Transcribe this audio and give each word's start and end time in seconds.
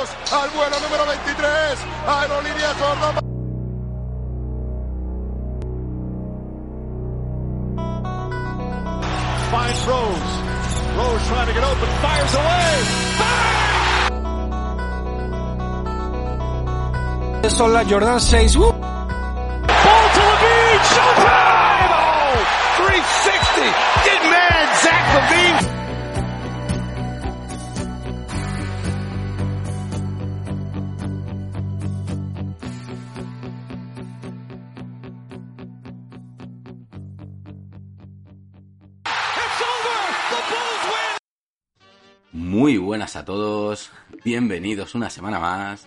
Tenemos 0.00 0.32
al 0.32 0.48
vuelo 0.50 0.80
número 0.80 1.04
23, 1.06 1.78
Aerolíneas 2.06 2.74
Córdoba. 2.74 3.20
Finds 9.50 9.86
Rose. 9.86 10.40
Rose 10.96 11.26
trying 11.28 11.46
to 11.48 11.52
get 11.52 11.64
open, 11.64 11.88
fires 12.00 12.34
away. 12.34 12.80
Son 17.50 17.72
la 17.74 17.84
Jordan 17.84 18.20
6. 18.20 18.56
¡Uh! 18.56 18.69
Todos, 43.30 43.92
bienvenidos 44.24 44.96
una 44.96 45.08
semana 45.08 45.38
más 45.38 45.86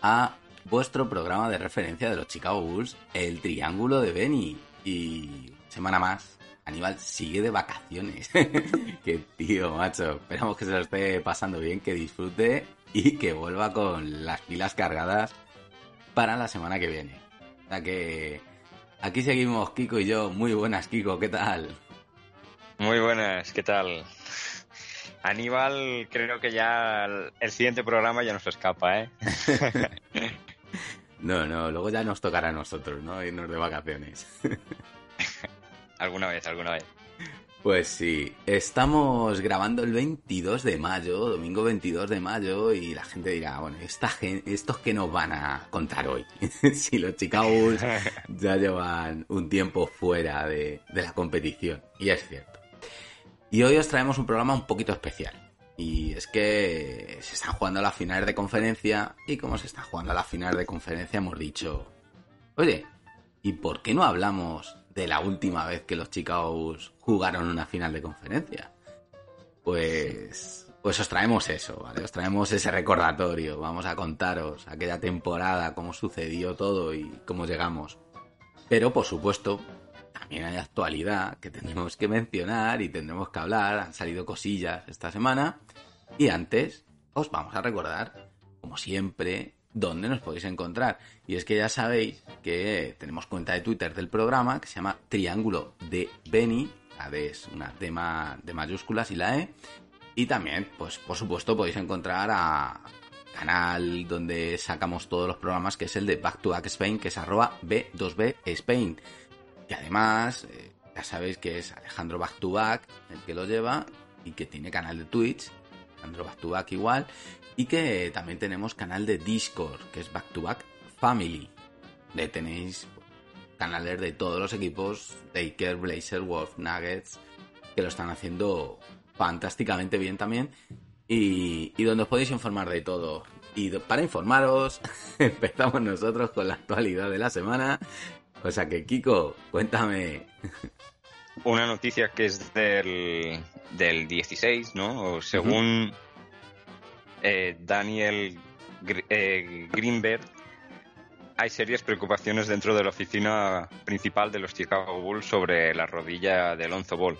a 0.00 0.36
vuestro 0.64 1.06
programa 1.06 1.50
de 1.50 1.58
referencia 1.58 2.08
de 2.08 2.16
los 2.16 2.28
Chicago 2.28 2.62
Bulls, 2.62 2.96
el 3.12 3.42
Triángulo 3.42 4.00
de 4.00 4.10
Benny. 4.10 4.56
Y 4.86 5.52
semana 5.68 5.98
más, 5.98 6.38
Aníbal 6.64 6.98
sigue 6.98 7.42
de 7.42 7.50
vacaciones. 7.50 8.30
Qué 9.04 9.22
tío, 9.36 9.74
macho. 9.74 10.12
Esperamos 10.12 10.56
que 10.56 10.64
se 10.64 10.70
lo 10.70 10.78
esté 10.78 11.20
pasando 11.20 11.60
bien, 11.60 11.80
que 11.80 11.92
disfrute 11.92 12.64
y 12.94 13.18
que 13.18 13.34
vuelva 13.34 13.70
con 13.74 14.24
las 14.24 14.40
pilas 14.40 14.74
cargadas 14.74 15.34
para 16.14 16.38
la 16.38 16.48
semana 16.48 16.78
que 16.78 16.86
viene. 16.86 17.20
O 17.66 17.68
sea 17.68 17.82
que 17.82 18.40
aquí 19.02 19.22
seguimos 19.22 19.72
Kiko 19.72 19.98
y 19.98 20.06
yo. 20.06 20.30
Muy 20.30 20.54
buenas, 20.54 20.88
Kiko, 20.88 21.18
¿qué 21.18 21.28
tal? 21.28 21.68
Muy 22.78 22.98
buenas, 22.98 23.52
¿qué 23.52 23.62
tal? 23.62 24.06
Aníbal, 25.22 26.08
creo 26.10 26.40
que 26.40 26.52
ya 26.52 27.06
el, 27.40 27.50
siguiente 27.50 27.82
programa 27.84 28.22
ya 28.22 28.32
nos 28.32 28.46
escapa, 28.46 29.00
¿eh? 29.00 29.10
No, 31.20 31.46
no, 31.46 31.70
luego 31.72 31.90
ya 31.90 32.04
nos 32.04 32.20
tocará 32.20 32.50
a 32.50 32.52
nosotros, 32.52 33.02
¿no? 33.02 33.22
Irnos 33.24 33.50
de 33.50 33.56
vacaciones. 33.56 34.24
alguna 35.98 36.28
vez, 36.28 36.46
alguna 36.46 36.70
vez. 36.72 36.84
Pues 37.62 37.88
sí, 37.88 38.32
estamos 38.46 39.40
grabando 39.40 39.82
el 39.82 39.92
22 39.92 40.62
de 40.62 40.78
mayo, 40.78 41.18
domingo 41.18 41.64
22 41.64 42.08
de 42.08 42.20
mayo, 42.20 42.72
y 42.72 42.94
la 42.94 43.02
gente 43.02 43.30
dirá, 43.30 43.58
bueno, 43.58 43.78
esta 43.82 44.08
gen- 44.08 44.44
¿estos 44.46 44.78
que 44.78 44.94
nos 44.94 45.10
van 45.10 45.32
a 45.32 45.66
contar 45.70 46.06
hoy? 46.06 46.24
si 46.72 46.98
los 46.98 47.16
Chicago 47.16 47.72
ya 48.28 48.56
llevan 48.56 49.26
un 49.28 49.48
tiempo 49.48 49.88
fuera 49.88 50.46
de, 50.46 50.82
de 50.88 51.02
la 51.02 51.12
competición, 51.12 51.82
y 51.98 52.10
es 52.10 52.28
cierto. 52.28 52.57
Y 53.50 53.62
hoy 53.62 53.76
os 53.76 53.88
traemos 53.88 54.18
un 54.18 54.26
programa 54.26 54.54
un 54.54 54.66
poquito 54.66 54.92
especial. 54.92 55.34
Y 55.76 56.12
es 56.12 56.26
que 56.26 57.18
se 57.22 57.34
están 57.34 57.54
jugando 57.54 57.80
las 57.80 57.94
finales 57.94 58.26
de 58.26 58.34
conferencia, 58.34 59.14
y 59.26 59.36
como 59.36 59.56
se 59.56 59.68
están 59.68 59.84
jugando 59.84 60.12
las 60.12 60.26
finales 60.26 60.58
de 60.58 60.66
conferencia, 60.66 61.18
hemos 61.18 61.38
dicho, 61.38 61.86
oye, 62.56 62.84
¿y 63.42 63.52
por 63.54 63.80
qué 63.80 63.94
no 63.94 64.02
hablamos 64.02 64.76
de 64.94 65.06
la 65.06 65.20
última 65.20 65.66
vez 65.66 65.82
que 65.82 65.96
los 65.96 66.10
Chicago 66.10 66.76
jugaron 67.00 67.48
una 67.48 67.64
final 67.64 67.92
de 67.92 68.02
conferencia? 68.02 68.72
Pues, 69.62 70.66
pues 70.82 71.00
os 71.00 71.08
traemos 71.08 71.48
eso, 71.48 71.76
¿vale? 71.76 72.04
Os 72.04 72.12
traemos 72.12 72.50
ese 72.52 72.70
recordatorio. 72.70 73.58
Vamos 73.60 73.86
a 73.86 73.96
contaros 73.96 74.66
aquella 74.68 75.00
temporada, 75.00 75.74
cómo 75.74 75.92
sucedió 75.92 76.54
todo 76.54 76.92
y 76.92 77.08
cómo 77.24 77.46
llegamos. 77.46 77.98
Pero, 78.68 78.92
por 78.92 79.04
supuesto, 79.04 79.60
también 80.18 80.44
hay 80.44 80.56
actualidad 80.56 81.38
que 81.38 81.50
tendremos 81.50 81.96
que 81.96 82.08
mencionar 82.08 82.82
y 82.82 82.88
tendremos 82.88 83.30
que 83.30 83.38
hablar. 83.38 83.78
Han 83.78 83.94
salido 83.94 84.24
cosillas 84.24 84.82
esta 84.88 85.10
semana. 85.10 85.58
Y 86.16 86.28
antes, 86.28 86.84
os 87.12 87.30
vamos 87.30 87.54
a 87.54 87.62
recordar, 87.62 88.30
como 88.60 88.76
siempre, 88.76 89.54
dónde 89.72 90.08
nos 90.08 90.20
podéis 90.20 90.44
encontrar. 90.44 90.98
Y 91.26 91.36
es 91.36 91.44
que 91.44 91.56
ya 91.56 91.68
sabéis 91.68 92.22
que 92.42 92.96
tenemos 92.98 93.26
cuenta 93.26 93.52
de 93.52 93.60
Twitter 93.60 93.94
del 93.94 94.08
programa 94.08 94.60
que 94.60 94.66
se 94.66 94.76
llama 94.76 94.96
Triángulo 95.08 95.74
de 95.88 96.08
Beni. 96.30 96.70
La 96.98 97.10
D 97.10 97.28
es 97.28 97.46
una 97.48 97.72
D 97.78 97.92
de 98.42 98.54
mayúsculas 98.54 99.10
y 99.10 99.16
la 99.16 99.38
E. 99.38 99.54
Y 100.14 100.26
también, 100.26 100.68
pues 100.76 100.98
por 100.98 101.16
supuesto, 101.16 101.56
podéis 101.56 101.76
encontrar 101.76 102.28
a 102.32 102.80
canal 103.38 104.08
donde 104.08 104.58
sacamos 104.58 105.08
todos 105.08 105.28
los 105.28 105.36
programas, 105.36 105.76
que 105.76 105.84
es 105.84 105.94
el 105.94 106.06
de 106.06 106.16
Back 106.16 106.42
to 106.42 106.50
Back 106.50 106.66
Spain, 106.66 106.98
que 106.98 107.08
es 107.08 107.18
arroba 107.18 107.56
B2B 107.62 108.34
Spain. 108.46 109.00
Y 109.68 109.74
además, 109.74 110.46
eh, 110.50 110.72
ya 110.94 111.04
sabéis 111.04 111.38
que 111.38 111.58
es 111.58 111.72
Alejandro 111.72 112.18
Back 112.18 112.38
to 112.38 112.50
Back 112.50 112.82
el 113.10 113.20
que 113.20 113.34
lo 113.34 113.44
lleva 113.44 113.86
y 114.24 114.32
que 114.32 114.46
tiene 114.46 114.70
canal 114.70 114.98
de 114.98 115.04
Twitch, 115.04 115.50
Alejandro 115.94 116.24
Back 116.24 116.36
to 116.38 116.48
Back 116.50 116.72
igual, 116.72 117.06
y 117.56 117.66
que 117.66 118.10
también 118.12 118.38
tenemos 118.38 118.74
canal 118.74 119.04
de 119.04 119.18
Discord, 119.18 119.80
que 119.92 120.00
es 120.00 120.12
Back 120.12 120.26
to 120.32 120.42
Back 120.42 120.64
Family. 120.96 121.50
Le 122.14 122.28
tenéis 122.28 122.86
canales 123.58 124.00
de 124.00 124.12
todos 124.12 124.40
los 124.40 124.52
equipos, 124.52 125.16
Taker, 125.32 125.76
Blazer, 125.76 126.20
Wolf, 126.20 126.56
Nuggets, 126.56 127.18
que 127.74 127.82
lo 127.82 127.88
están 127.88 128.10
haciendo 128.10 128.78
fantásticamente 129.14 129.98
bien 129.98 130.16
también 130.16 130.50
y, 131.08 131.72
y 131.76 131.84
donde 131.84 132.04
os 132.04 132.08
podéis 132.08 132.30
informar 132.30 132.68
de 132.68 132.82
todo. 132.82 133.24
Y 133.54 133.70
para 133.70 134.02
informaros, 134.02 134.80
empezamos 135.18 135.80
nosotros 135.82 136.30
con 136.30 136.46
la 136.46 136.54
actualidad 136.54 137.10
de 137.10 137.18
la 137.18 137.30
semana. 137.30 137.80
O 138.44 138.50
sea 138.50 138.68
que, 138.68 138.84
Kiko, 138.84 139.36
cuéntame. 139.50 140.26
Una 141.44 141.66
noticia 141.66 142.10
que 142.10 142.26
es 142.26 142.52
del, 142.54 143.42
del 143.72 144.08
16, 144.08 144.74
¿no? 144.74 145.20
Según 145.22 145.92
eh, 147.22 147.56
Daniel 147.60 148.38
Gr- 148.82 149.04
eh, 149.08 149.68
Greenberg, 149.70 150.22
hay 151.36 151.50
serias 151.50 151.82
preocupaciones 151.82 152.48
dentro 152.48 152.74
de 152.74 152.82
la 152.82 152.88
oficina 152.90 153.68
principal 153.84 154.32
de 154.32 154.40
los 154.40 154.52
Chicago 154.54 155.00
Bulls 155.00 155.26
sobre 155.26 155.72
la 155.74 155.86
rodilla 155.86 156.56
de 156.56 156.64
Alonso 156.64 156.96
Ball. 156.96 157.16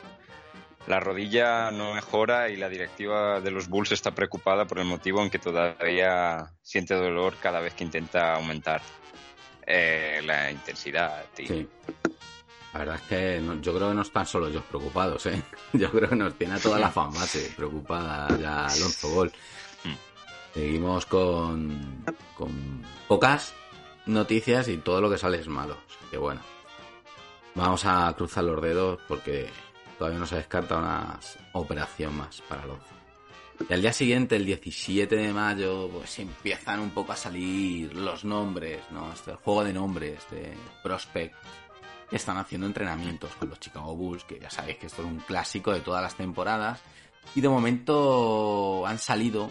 La 0.89 0.99
rodilla 0.99 1.71
no 1.71 1.95
mejora 1.95 2.49
y 2.49 2.57
la 2.57 2.69
directiva 2.69 3.41
de 3.41 3.51
los 3.53 3.69
Bulls 3.69 3.93
está 3.93 4.12
preocupada 4.12 4.65
por 4.65 4.78
el 4.81 4.87
motivo 4.87 5.23
en 5.23 5.31
que 5.31 5.39
todavía 5.39 6.47
siente 6.62 6.95
dolor 6.95 7.34
cada 7.41 7.61
vez 7.61 7.75
que 7.75 7.84
intenta 7.84 8.34
aumentar 8.34 8.81
eh, 9.71 10.21
la 10.25 10.51
intensidad. 10.51 11.25
y- 11.37 11.47
Sí. 11.47 11.69
La 12.73 12.79
verdad 12.81 12.97
es 12.97 13.03
que 13.03 13.41
no- 13.41 13.61
yo 13.61 13.75
creo 13.75 13.89
que 13.89 13.95
no 13.95 14.03
están 14.03 14.27
solo 14.27 14.47
ellos 14.49 14.62
preocupados, 14.69 15.25
¿eh? 15.27 15.43
Yo 15.73 15.91
creo 15.91 16.09
que 16.09 16.17
nos 16.17 16.34
tiene 16.34 16.55
a 16.55 16.59
toda 16.59 16.79
la 16.79 16.91
fanbase 16.91 17.53
preocupada 17.56 18.39
ya 18.39 18.67
Alonso 18.67 19.09
Gol. 19.11 19.33
Seguimos 20.55 21.07
con, 21.07 22.05
con 22.37 22.83
pocas 23.07 23.53
noticias 24.07 24.69
y 24.69 24.78
todo 24.78 25.01
lo 25.01 25.11
que 25.11 25.19
sale 25.19 25.39
es 25.39 25.49
malo. 25.49 25.77
Así 25.89 26.11
que 26.11 26.19
bueno, 26.19 26.41
vamos 27.55 27.84
a 27.84 28.12
cruzar 28.17 28.45
los 28.45 28.61
dedos 28.61 28.99
porque 29.09 29.49
todavía 29.99 30.19
no 30.19 30.27
se 30.27 30.37
descarta 30.37 30.78
una 30.78 31.19
operación 31.53 32.17
más 32.17 32.41
para 32.49 32.62
Alonso. 32.62 32.84
Y 33.69 33.73
al 33.73 33.83
día 33.83 33.93
siguiente, 33.93 34.37
el 34.37 34.47
17 34.47 35.17
de 35.17 35.33
mayo, 35.33 35.89
pues 35.91 36.19
empiezan 36.19 36.81
un 36.81 36.91
poco 36.91 37.13
a 37.13 37.17
salir 37.17 37.95
los 37.95 38.25
nombres, 38.25 38.81
¿no? 38.91 39.13
Este 39.13 39.35
juego 39.35 39.65
de 39.65 39.73
nombres 39.73 40.25
de 40.31 40.55
Prospect 40.83 41.35
están 42.11 42.39
haciendo 42.39 42.67
entrenamientos 42.67 43.35
con 43.35 43.51
los 43.51 43.61
Chicago 43.61 43.95
Bulls, 43.95 44.25
que 44.25 44.39
ya 44.39 44.49
sabéis 44.49 44.79
que 44.79 44.87
esto 44.87 45.03
es 45.03 45.09
un 45.09 45.19
clásico 45.19 45.73
de 45.73 45.81
todas 45.81 46.03
las 46.03 46.15
temporadas. 46.15 46.81
Y 47.35 47.41
de 47.41 47.49
momento 47.49 48.87
han 48.87 48.99
salido, 48.99 49.51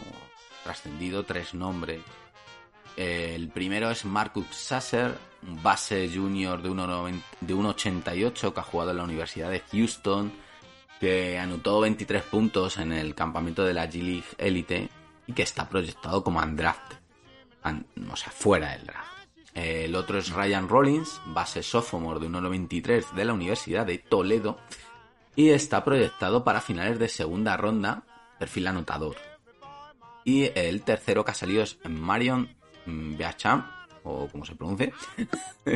trascendido 0.63 1.23
tres 1.23 1.53
nombres. 1.53 2.01
El 2.95 3.49
primero 3.49 3.91
es 3.91 4.05
Marcus 4.05 4.47
Sasser, 4.51 5.15
un 5.47 5.61
base 5.61 6.09
junior 6.11 6.61
de 6.63 6.69
1,90 6.69 7.21
de 7.41 7.53
1,88 7.55 8.53
que 8.53 8.59
ha 8.59 8.63
jugado 8.63 8.91
en 8.91 8.97
la 8.97 9.03
Universidad 9.03 9.51
de 9.51 9.61
Houston, 9.71 10.31
que 10.99 11.37
anotó 11.37 11.79
23 11.81 12.23
puntos 12.23 12.77
en 12.77 12.91
el 12.91 13.13
campamento 13.15 13.63
de 13.63 13.73
la 13.73 13.87
G-League 13.89 14.25
Elite 14.37 14.89
y 15.27 15.33
que 15.33 15.43
está 15.43 15.67
proyectado 15.69 16.23
como 16.23 16.39
undrafted, 16.39 16.97
an- 17.63 17.85
o 18.11 18.15
sea, 18.15 18.31
fuera 18.31 18.71
del 18.71 18.85
draft. 18.87 19.07
El 19.53 19.95
otro 19.95 20.19
es 20.19 20.29
Ryan 20.31 20.69
Rollins, 20.69 21.19
base 21.27 21.63
sophomore 21.63 22.19
de 22.19 22.27
1,93 22.29 23.11
de 23.13 23.25
la 23.25 23.33
Universidad 23.33 23.85
de 23.85 23.97
Toledo 23.97 24.57
y 25.35 25.49
está 25.49 25.83
proyectado 25.83 26.43
para 26.43 26.61
finales 26.61 26.99
de 26.99 27.09
segunda 27.09 27.57
ronda, 27.57 28.03
perfil 28.39 28.67
anotador. 28.67 29.15
Y 30.23 30.51
el 30.55 30.81
tercero 30.83 31.23
que 31.25 31.31
ha 31.31 31.35
salido 31.35 31.63
es 31.63 31.77
Marion 31.89 32.55
Beacham, 32.85 33.65
o 34.03 34.27
como 34.27 34.45
se 34.45 34.55
pronuncie, 34.55 34.93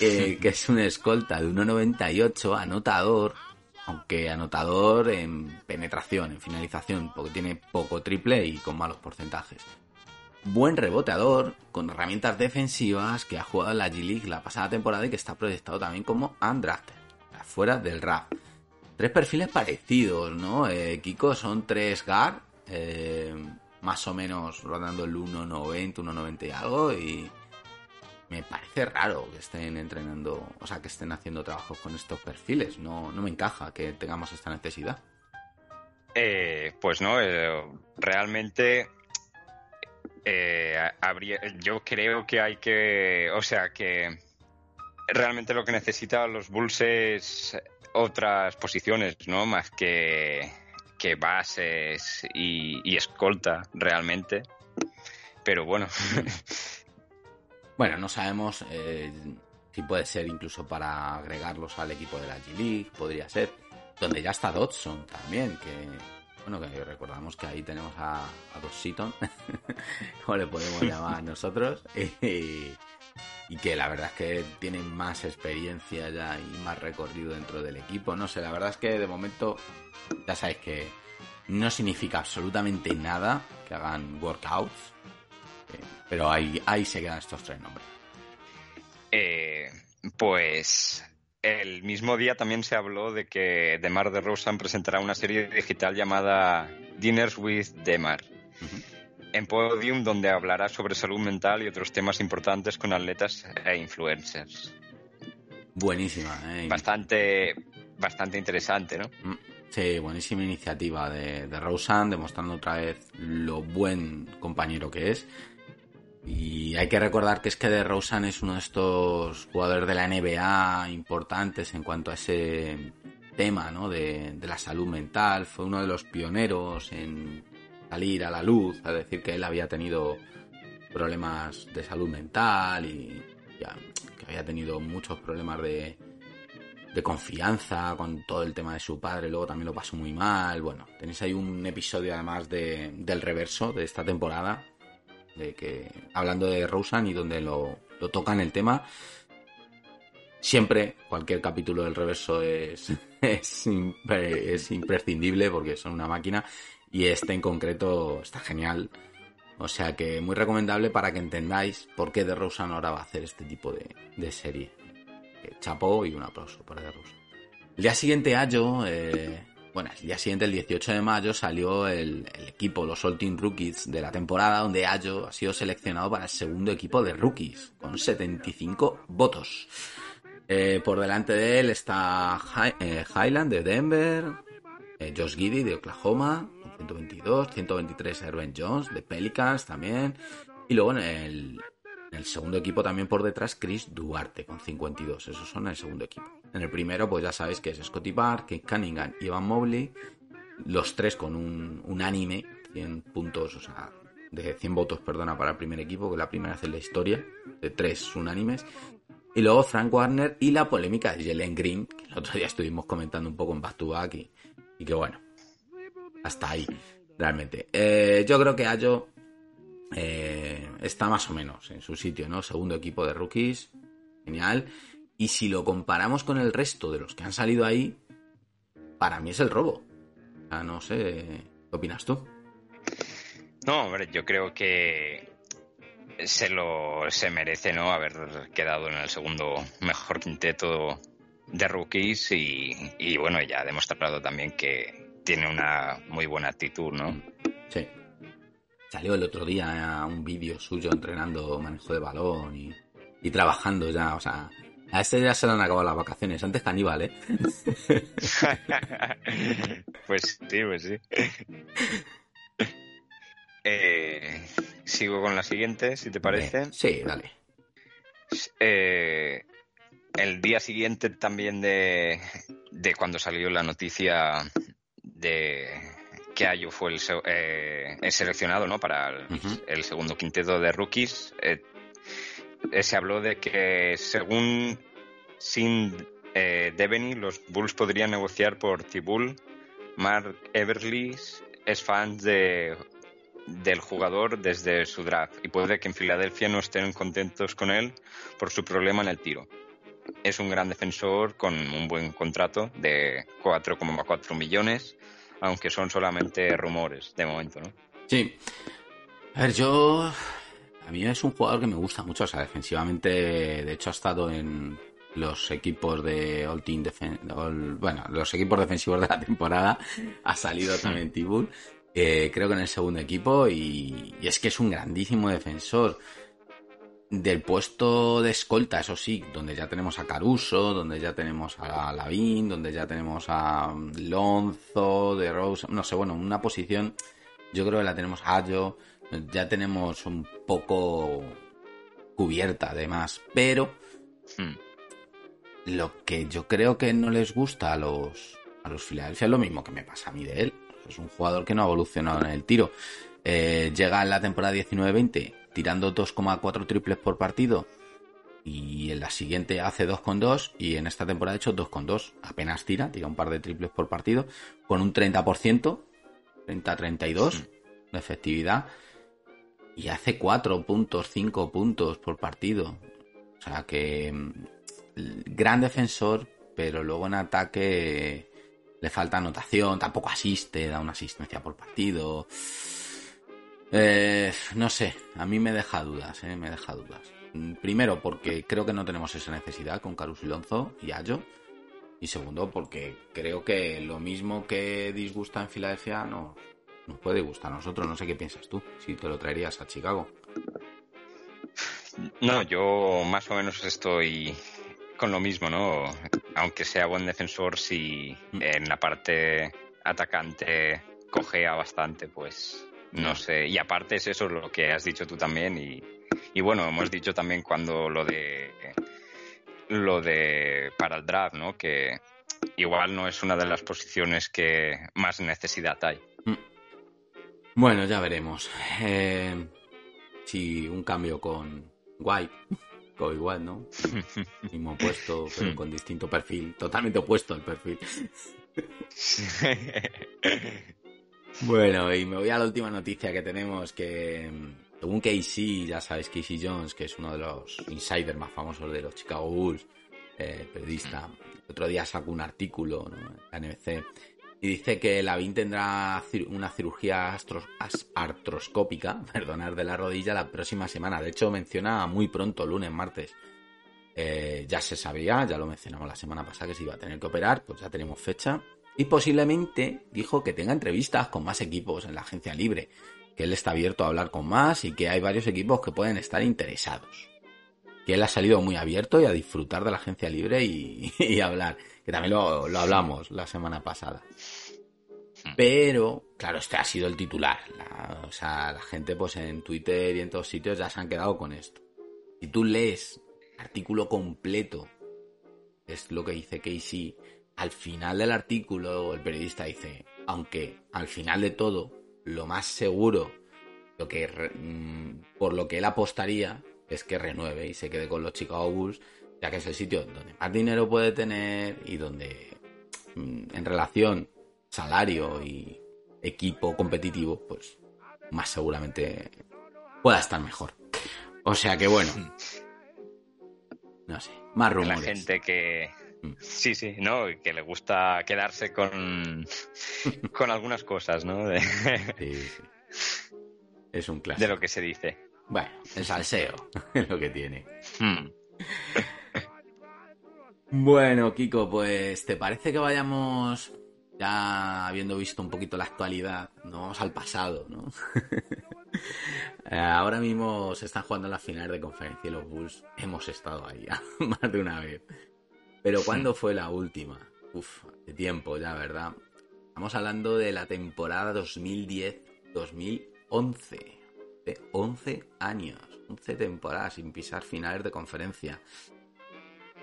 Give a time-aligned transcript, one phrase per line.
[0.00, 3.34] eh, que es un escolta de 1,98, anotador,
[3.86, 9.62] aunque anotador en penetración, en finalización, porque tiene poco triple y con malos porcentajes.
[10.44, 15.10] buen reboteador, con herramientas defensivas, que ha jugado en la G-League la pasada temporada y
[15.10, 16.94] que está proyectado también como undrafted,
[17.44, 18.32] fuera del rap.
[18.96, 20.68] Tres perfiles parecidos, ¿no?
[20.68, 22.36] Eh, Kiko son tres guard,
[22.68, 23.34] eh,
[23.82, 27.30] más o menos rondando el 1.90, 1.90 y algo, y
[28.28, 32.78] me parece raro que estén entrenando, o sea, que estén haciendo trabajos con estos perfiles.
[32.78, 34.98] No, no me encaja que tengamos esta necesidad.
[36.14, 37.18] Eh, pues no,
[37.96, 38.88] realmente
[41.00, 44.18] habría, yo creo que hay que, o sea, que
[45.08, 47.56] realmente lo que necesitan los Bulls es
[47.92, 49.46] otras posiciones, ¿no?
[49.46, 50.52] Más que,
[50.98, 54.42] que bases y, escolta realmente.
[55.44, 55.86] Pero bueno.
[57.76, 59.12] bueno, no sabemos eh,
[59.72, 63.52] si puede ser incluso para agregarlos al equipo de la G-League, podría ser.
[64.00, 65.88] Donde ya está Dodson también, que
[66.46, 69.12] bueno, que recordamos que ahí tenemos a, a Dos Seaton,
[70.24, 71.82] como le podemos llamar nosotros.
[72.22, 72.72] Y,
[73.48, 77.76] y que la verdad es que tienen más experiencia ya y más recorrido dentro del
[77.76, 78.16] equipo.
[78.16, 79.56] No sé, la verdad es que de momento
[80.26, 80.88] ya sabéis que
[81.48, 84.92] no significa absolutamente nada que hagan workouts,
[86.08, 87.86] pero ahí, ahí se quedan estos tres nombres.
[89.10, 89.70] Eh,
[90.16, 91.04] pues
[91.42, 95.94] el mismo día también se habló de que Demar de Rosan presentará una serie digital
[95.94, 96.68] llamada
[96.98, 98.20] Dinners with Demar
[99.32, 104.74] en Podium, donde hablará sobre salud mental y otros temas importantes con atletas e influencers.
[105.74, 106.66] Buenísima, ¿eh?
[106.68, 107.54] Bastante,
[107.98, 109.10] bastante interesante, ¿no?
[109.22, 109.36] Mm,
[109.68, 115.26] sí, buenísima iniciativa de, de Rosen, demostrando otra vez lo buen compañero que es.
[116.26, 119.94] Y hay que recordar que es que de Rosen es uno de estos jugadores de
[119.94, 122.92] la NBA importantes en cuanto a ese
[123.36, 123.88] tema ¿no?
[123.88, 125.46] de, de la salud mental.
[125.46, 127.44] Fue uno de los pioneros en
[127.88, 130.16] salir a la luz, a decir que él había tenido
[130.92, 133.22] problemas de salud mental y
[134.18, 135.96] que había tenido muchos problemas de,
[136.94, 140.62] de confianza con todo el tema de su padre, luego también lo pasó muy mal.
[140.62, 144.64] Bueno, tenéis ahí un episodio además de, del reverso de esta temporada,
[145.36, 148.84] de que hablando de Rosen y donde lo, lo tocan el tema.
[150.40, 156.44] Siempre, cualquier capítulo del reverso es, es, es imprescindible porque son una máquina
[156.90, 158.90] y este en concreto está genial.
[159.58, 163.02] O sea que muy recomendable para que entendáis por qué The Rosen ahora va a
[163.02, 164.70] hacer este tipo de, serie.
[165.42, 167.16] Eh, chapó y un aplauso para The Rosen.
[167.76, 169.46] El día siguiente, Ayo, eh,
[169.76, 173.90] bueno, el día siguiente, el 18 de mayo, salió el, equipo, los All Team Rookies
[173.90, 177.98] de la temporada, donde Ayo ha sido seleccionado para el segundo equipo de rookies, con
[177.98, 179.68] 75 votos.
[180.48, 182.40] Eh, por delante de él está
[183.14, 184.24] Highland de Denver,
[185.14, 190.16] Josh Giddy de Oklahoma, 122, 123 Erwin Jones de Pelicans también.
[190.70, 191.60] Y luego en el,
[192.16, 195.28] el segundo equipo también por detrás Chris Duarte con 52.
[195.28, 196.40] Esos son el segundo equipo.
[196.52, 199.92] En el primero pues ya sabéis que es Scotty Barr, Kate Cunningham y Evan Mobley.
[200.64, 203.90] Los tres con un unánime, 100 puntos, o sea,
[204.30, 207.24] de 100 votos, perdona, para el primer equipo, que la primera vez en la historia,
[207.60, 208.64] de tres unánimes.
[209.34, 212.86] Y luego Frank Warner y la polémica de Jalen Green, que el otro día estuvimos
[212.86, 214.30] comentando un poco en Back to Back y,
[214.78, 215.20] y que bueno,
[216.24, 216.66] hasta ahí,
[217.18, 217.68] realmente.
[217.70, 219.08] Eh, yo creo que Ayo
[219.94, 222.42] eh, está más o menos en su sitio, ¿no?
[222.42, 223.70] Segundo equipo de rookies,
[224.24, 224.66] genial.
[225.16, 227.96] Y si lo comparamos con el resto de los que han salido ahí,
[228.98, 229.82] para mí es el robo.
[230.50, 232.26] Ah, no sé, ¿qué opinas tú?
[233.66, 235.28] No, hombre, yo creo que
[236.24, 237.90] se lo se merece, ¿no?
[237.90, 241.00] Haber quedado en el segundo mejor quinteto
[241.48, 246.92] de rookies y, y bueno, ya ha demostrado también que, tiene una muy buena actitud,
[246.92, 247.20] ¿no?
[247.68, 247.86] Sí.
[248.96, 252.74] Salió el otro día un vídeo suyo entrenando manejo de balón y,
[253.20, 254.48] y trabajando ya, o sea,
[254.90, 257.12] a este ya se le han acabado las vacaciones, antes caníbal, ¿eh?
[260.06, 260.98] pues sí, pues sí.
[263.64, 264.46] Eh,
[264.84, 266.72] sigo con la siguiente, si te parece.
[266.72, 267.30] sí, dale.
[268.58, 269.44] Eh,
[270.14, 272.18] el día siguiente también de,
[272.70, 274.50] de cuando salió la noticia
[275.02, 275.95] de
[276.36, 278.78] que Ayu fue el, eh, seleccionado ¿no?
[278.78, 279.26] para
[279.66, 281.62] el, segundo quinteto de rookies, eh,
[282.70, 284.78] eh, se habló de que según
[285.38, 285.96] sin
[286.34, 286.72] eh,
[287.16, 289.34] los Bulls podrían negociar por Tibul.
[289.96, 291.16] Mark Everly
[291.64, 292.76] es fan de,
[293.46, 297.94] del jugador desde su draft y puede que en Filadelfia no estén contentos con él
[298.38, 299.48] por su problema en el tiro
[300.22, 304.96] es un gran defensor con un buen contrato de 4,4 millones,
[305.40, 307.72] aunque son solamente rumores de momento, ¿no?
[308.06, 308.34] Sí.
[309.34, 310.02] A ver, yo
[310.86, 312.24] a mí es un jugador que me gusta mucho.
[312.24, 313.08] O sea, defensivamente,
[313.64, 314.78] de hecho, ha estado en
[315.14, 319.78] los equipos de All Team Defen All- bueno, los equipos defensivos de la temporada.
[320.24, 321.48] Ha salido también Tibul.
[321.94, 323.48] eh, creo que en el segundo equipo.
[323.48, 325.98] Y, y es que es un grandísimo defensor.
[327.08, 331.92] Del puesto de escolta, eso sí, donde ya tenemos a Caruso, donde ya tenemos a
[331.92, 336.94] Lavín, donde ya tenemos a Lonzo, de Rose, no sé, bueno, una posición,
[337.52, 338.76] yo creo que la tenemos a Ayo,
[339.32, 341.22] ya tenemos un poco
[342.16, 343.70] cubierta además, pero
[344.38, 344.56] Hmm.
[345.66, 349.38] lo que yo creo que no les gusta a los a los Philadelphia es lo
[349.38, 350.54] mismo que me pasa a mí de él.
[350.88, 352.72] Es un jugador que no ha evolucionado en el tiro.
[353.24, 357.66] Eh, llega en la temporada 19-20 tirando 2,4 triples por partido
[358.44, 362.12] y en la siguiente hace 2,2 y en esta temporada ha hecho 2,2.
[362.20, 364.26] Apenas tira, tira un par de triples por partido
[364.68, 365.80] con un 30%,
[366.46, 367.46] 30-32
[367.90, 368.66] de efectividad
[369.74, 372.76] y hace 4 puntos, 5 puntos por partido.
[373.38, 374.32] O sea que mm,
[375.24, 378.30] gran defensor, pero luego en ataque
[378.78, 382.26] le falta anotación, tampoco asiste, da una asistencia por partido.
[383.72, 387.12] Eh, no sé, a mí me deja dudas, eh, me deja dudas.
[387.32, 391.22] Mm, Primero, porque creo que no tenemos esa necesidad con Caruso y Lonzo y Ayo.
[392.00, 396.36] Y segundo, porque creo que lo mismo que disgusta en Filadelfia no,
[396.86, 397.86] nos puede gustar a nosotros.
[397.86, 400.08] No sé qué piensas tú, si te lo traerías a Chicago.
[402.20, 404.34] No, yo más o menos estoy
[404.96, 405.84] con lo mismo, ¿no?
[406.34, 409.52] Aunque sea buen defensor, si en la parte
[409.84, 413.46] atacante cojea bastante, pues no sé.
[413.46, 415.82] Y aparte es eso lo que has dicho tú también y,
[416.34, 418.50] y bueno, hemos dicho también cuando lo de
[419.68, 421.56] lo de para el draft, ¿no?
[421.56, 421.98] Que
[422.56, 426.00] igual no es una de las posiciones que más necesidad hay.
[427.54, 428.50] Bueno, ya veremos.
[428.82, 429.48] Eh,
[430.24, 432.32] si un cambio con White,
[432.98, 433.66] o igual, ¿no?
[434.52, 437.78] Mismo puesto, pero con distinto perfil, totalmente opuesto al perfil.
[441.42, 445.80] Bueno, y me voy a la última noticia que tenemos, que mm, según Casey, ya
[445.80, 449.66] sabes, Casey Jones, que es uno de los insiders más famosos de los Chicago Bulls,
[450.18, 451.08] eh, periodista,
[451.48, 453.84] otro día sacó un artículo en la NBC
[454.40, 457.16] y dice que Lavín tendrá una cirugía
[457.94, 461.00] artroscópica, perdonar, de la rodilla la próxima semana.
[461.00, 463.14] De hecho, menciona muy pronto, lunes, martes.
[463.94, 466.98] Eh, ya se sabía, ya lo mencionamos la semana pasada que se iba a tener
[467.00, 468.42] que operar, pues ya tenemos fecha.
[468.78, 472.68] Y posiblemente dijo que tenga entrevistas con más equipos en la agencia libre,
[473.16, 475.96] que él está abierto a hablar con más y que hay varios equipos que pueden
[475.96, 477.08] estar interesados.
[477.86, 481.20] Que él ha salido muy abierto y a disfrutar de la agencia libre y, y
[481.20, 484.02] hablar, que también lo, lo hablamos la semana pasada.
[485.36, 487.38] Pero, claro, este ha sido el titular.
[487.56, 490.88] La- o sea, la gente pues en Twitter y en todos sitios ya se han
[490.88, 491.60] quedado con esto.
[492.20, 493.00] Si tú lees
[493.38, 494.68] artículo completo,
[495.66, 496.96] es lo que dice Casey,
[497.36, 501.72] al final del artículo el periodista dice, aunque al final de todo,
[502.04, 503.12] lo más seguro,
[503.78, 508.02] lo que mm, por lo que él apostaría es que renueve y se quede con
[508.02, 508.80] los Chicago Bulls,
[509.20, 512.36] ya que es el sitio donde más dinero puede tener y donde
[512.94, 514.08] mm, en relación
[514.48, 515.60] salario y
[516.02, 517.58] equipo competitivo, pues
[518.10, 519.10] más seguramente
[519.82, 520.54] pueda estar mejor.
[521.24, 521.92] O sea que bueno,
[523.86, 524.84] no sé, más la rumores.
[524.84, 525.70] gente que.
[526.18, 529.26] Sí sí no que le gusta quedarse con
[530.12, 531.40] con algunas cosas no de,
[531.98, 532.42] Sí, sí.
[533.72, 534.28] Es un de clásico.
[534.28, 536.34] lo que se dice Bueno, el salseo
[536.74, 537.44] es lo que tiene.
[537.80, 538.08] Hmm.
[540.50, 543.52] Bueno, Kiko, pues ¿te parece que vayamos
[543.98, 546.30] ya habiendo visto un poquito la actualidad?
[546.44, 547.66] No vamos al pasado, ¿no?
[549.48, 553.46] Eh, Ahora mismo se están jugando las finales de conferencia y los Bulls hemos estado
[553.46, 554.82] ahí ya más de una vez.
[555.66, 556.96] Pero ¿cuándo fue la última?
[557.32, 558.92] Uf, de tiempo ya, ¿verdad?
[559.48, 563.76] Estamos hablando de la temporada 2010-2011.
[564.24, 565.58] De 11 años,
[565.88, 568.40] 11 temporadas sin pisar finales de conferencia.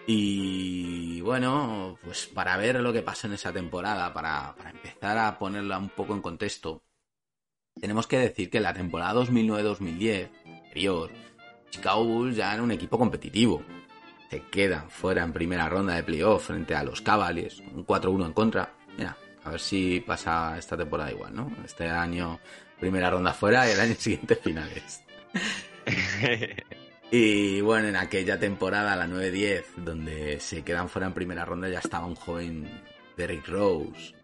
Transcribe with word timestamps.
Y 0.06 1.22
bueno, 1.22 1.98
pues 2.04 2.28
para 2.28 2.58
ver 2.58 2.82
lo 2.82 2.92
que 2.92 3.02
pasó 3.02 3.28
en 3.28 3.34
esa 3.36 3.54
temporada, 3.54 4.14
para, 4.14 4.54
para 4.58 4.72
empezar 4.72 5.18
a 5.18 5.40
ponerla 5.40 5.78
un 5.78 5.88
poco 5.88 6.14
en 6.14 6.22
contexto, 6.22 6.84
tenemos 7.80 8.08
que 8.08 8.18
decir 8.18 8.50
que 8.50 8.60
la 8.60 8.74
temporada 8.74 9.22
2009-2010, 9.22 10.32
anterior, 10.66 11.12
Chicago 11.70 12.04
Bulls 12.04 12.36
ya 12.36 12.54
era 12.54 12.62
un 12.62 12.72
equipo 12.72 13.00
competitivo. 13.00 13.64
Se 14.34 14.42
quedan 14.42 14.90
fuera 14.90 15.22
en 15.22 15.32
primera 15.32 15.70
ronda 15.70 15.94
de 15.94 16.02
playoff 16.02 16.48
frente 16.48 16.74
a 16.74 16.82
los 16.84 17.02
Cavaliers, 17.02 17.60
un 17.60 17.86
4-1 17.86 18.26
en 18.26 18.34
contra. 18.34 18.74
Mira, 18.98 19.16
a 19.44 19.52
ver 19.52 19.60
si 19.60 20.00
pasa 20.00 20.58
esta 20.58 20.76
temporada 20.76 21.12
igual, 21.12 21.36
¿no? 21.36 21.56
Este 21.64 21.88
año 21.88 22.40
primera 22.80 23.12
ronda 23.12 23.32
fuera 23.32 23.70
y 23.70 23.74
el 23.74 23.80
año 23.80 23.94
siguiente 24.00 24.36
finales. 24.36 25.04
Y 27.16 27.62
bueno, 27.62 27.90
en 27.90 27.96
aquella 27.96 28.40
temporada, 28.40 28.96
la 28.96 29.06
9-10, 29.06 29.66
donde 29.76 30.40
se 30.40 30.64
quedan 30.64 30.90
fuera 30.90 31.06
en 31.06 31.14
primera 31.14 31.46
ronda, 31.46 31.70
ya 31.70 31.78
estaba 31.78 32.08
un 32.08 32.16
joven 32.16 32.68
Derrick 33.16 33.48
Rose. 33.48 34.16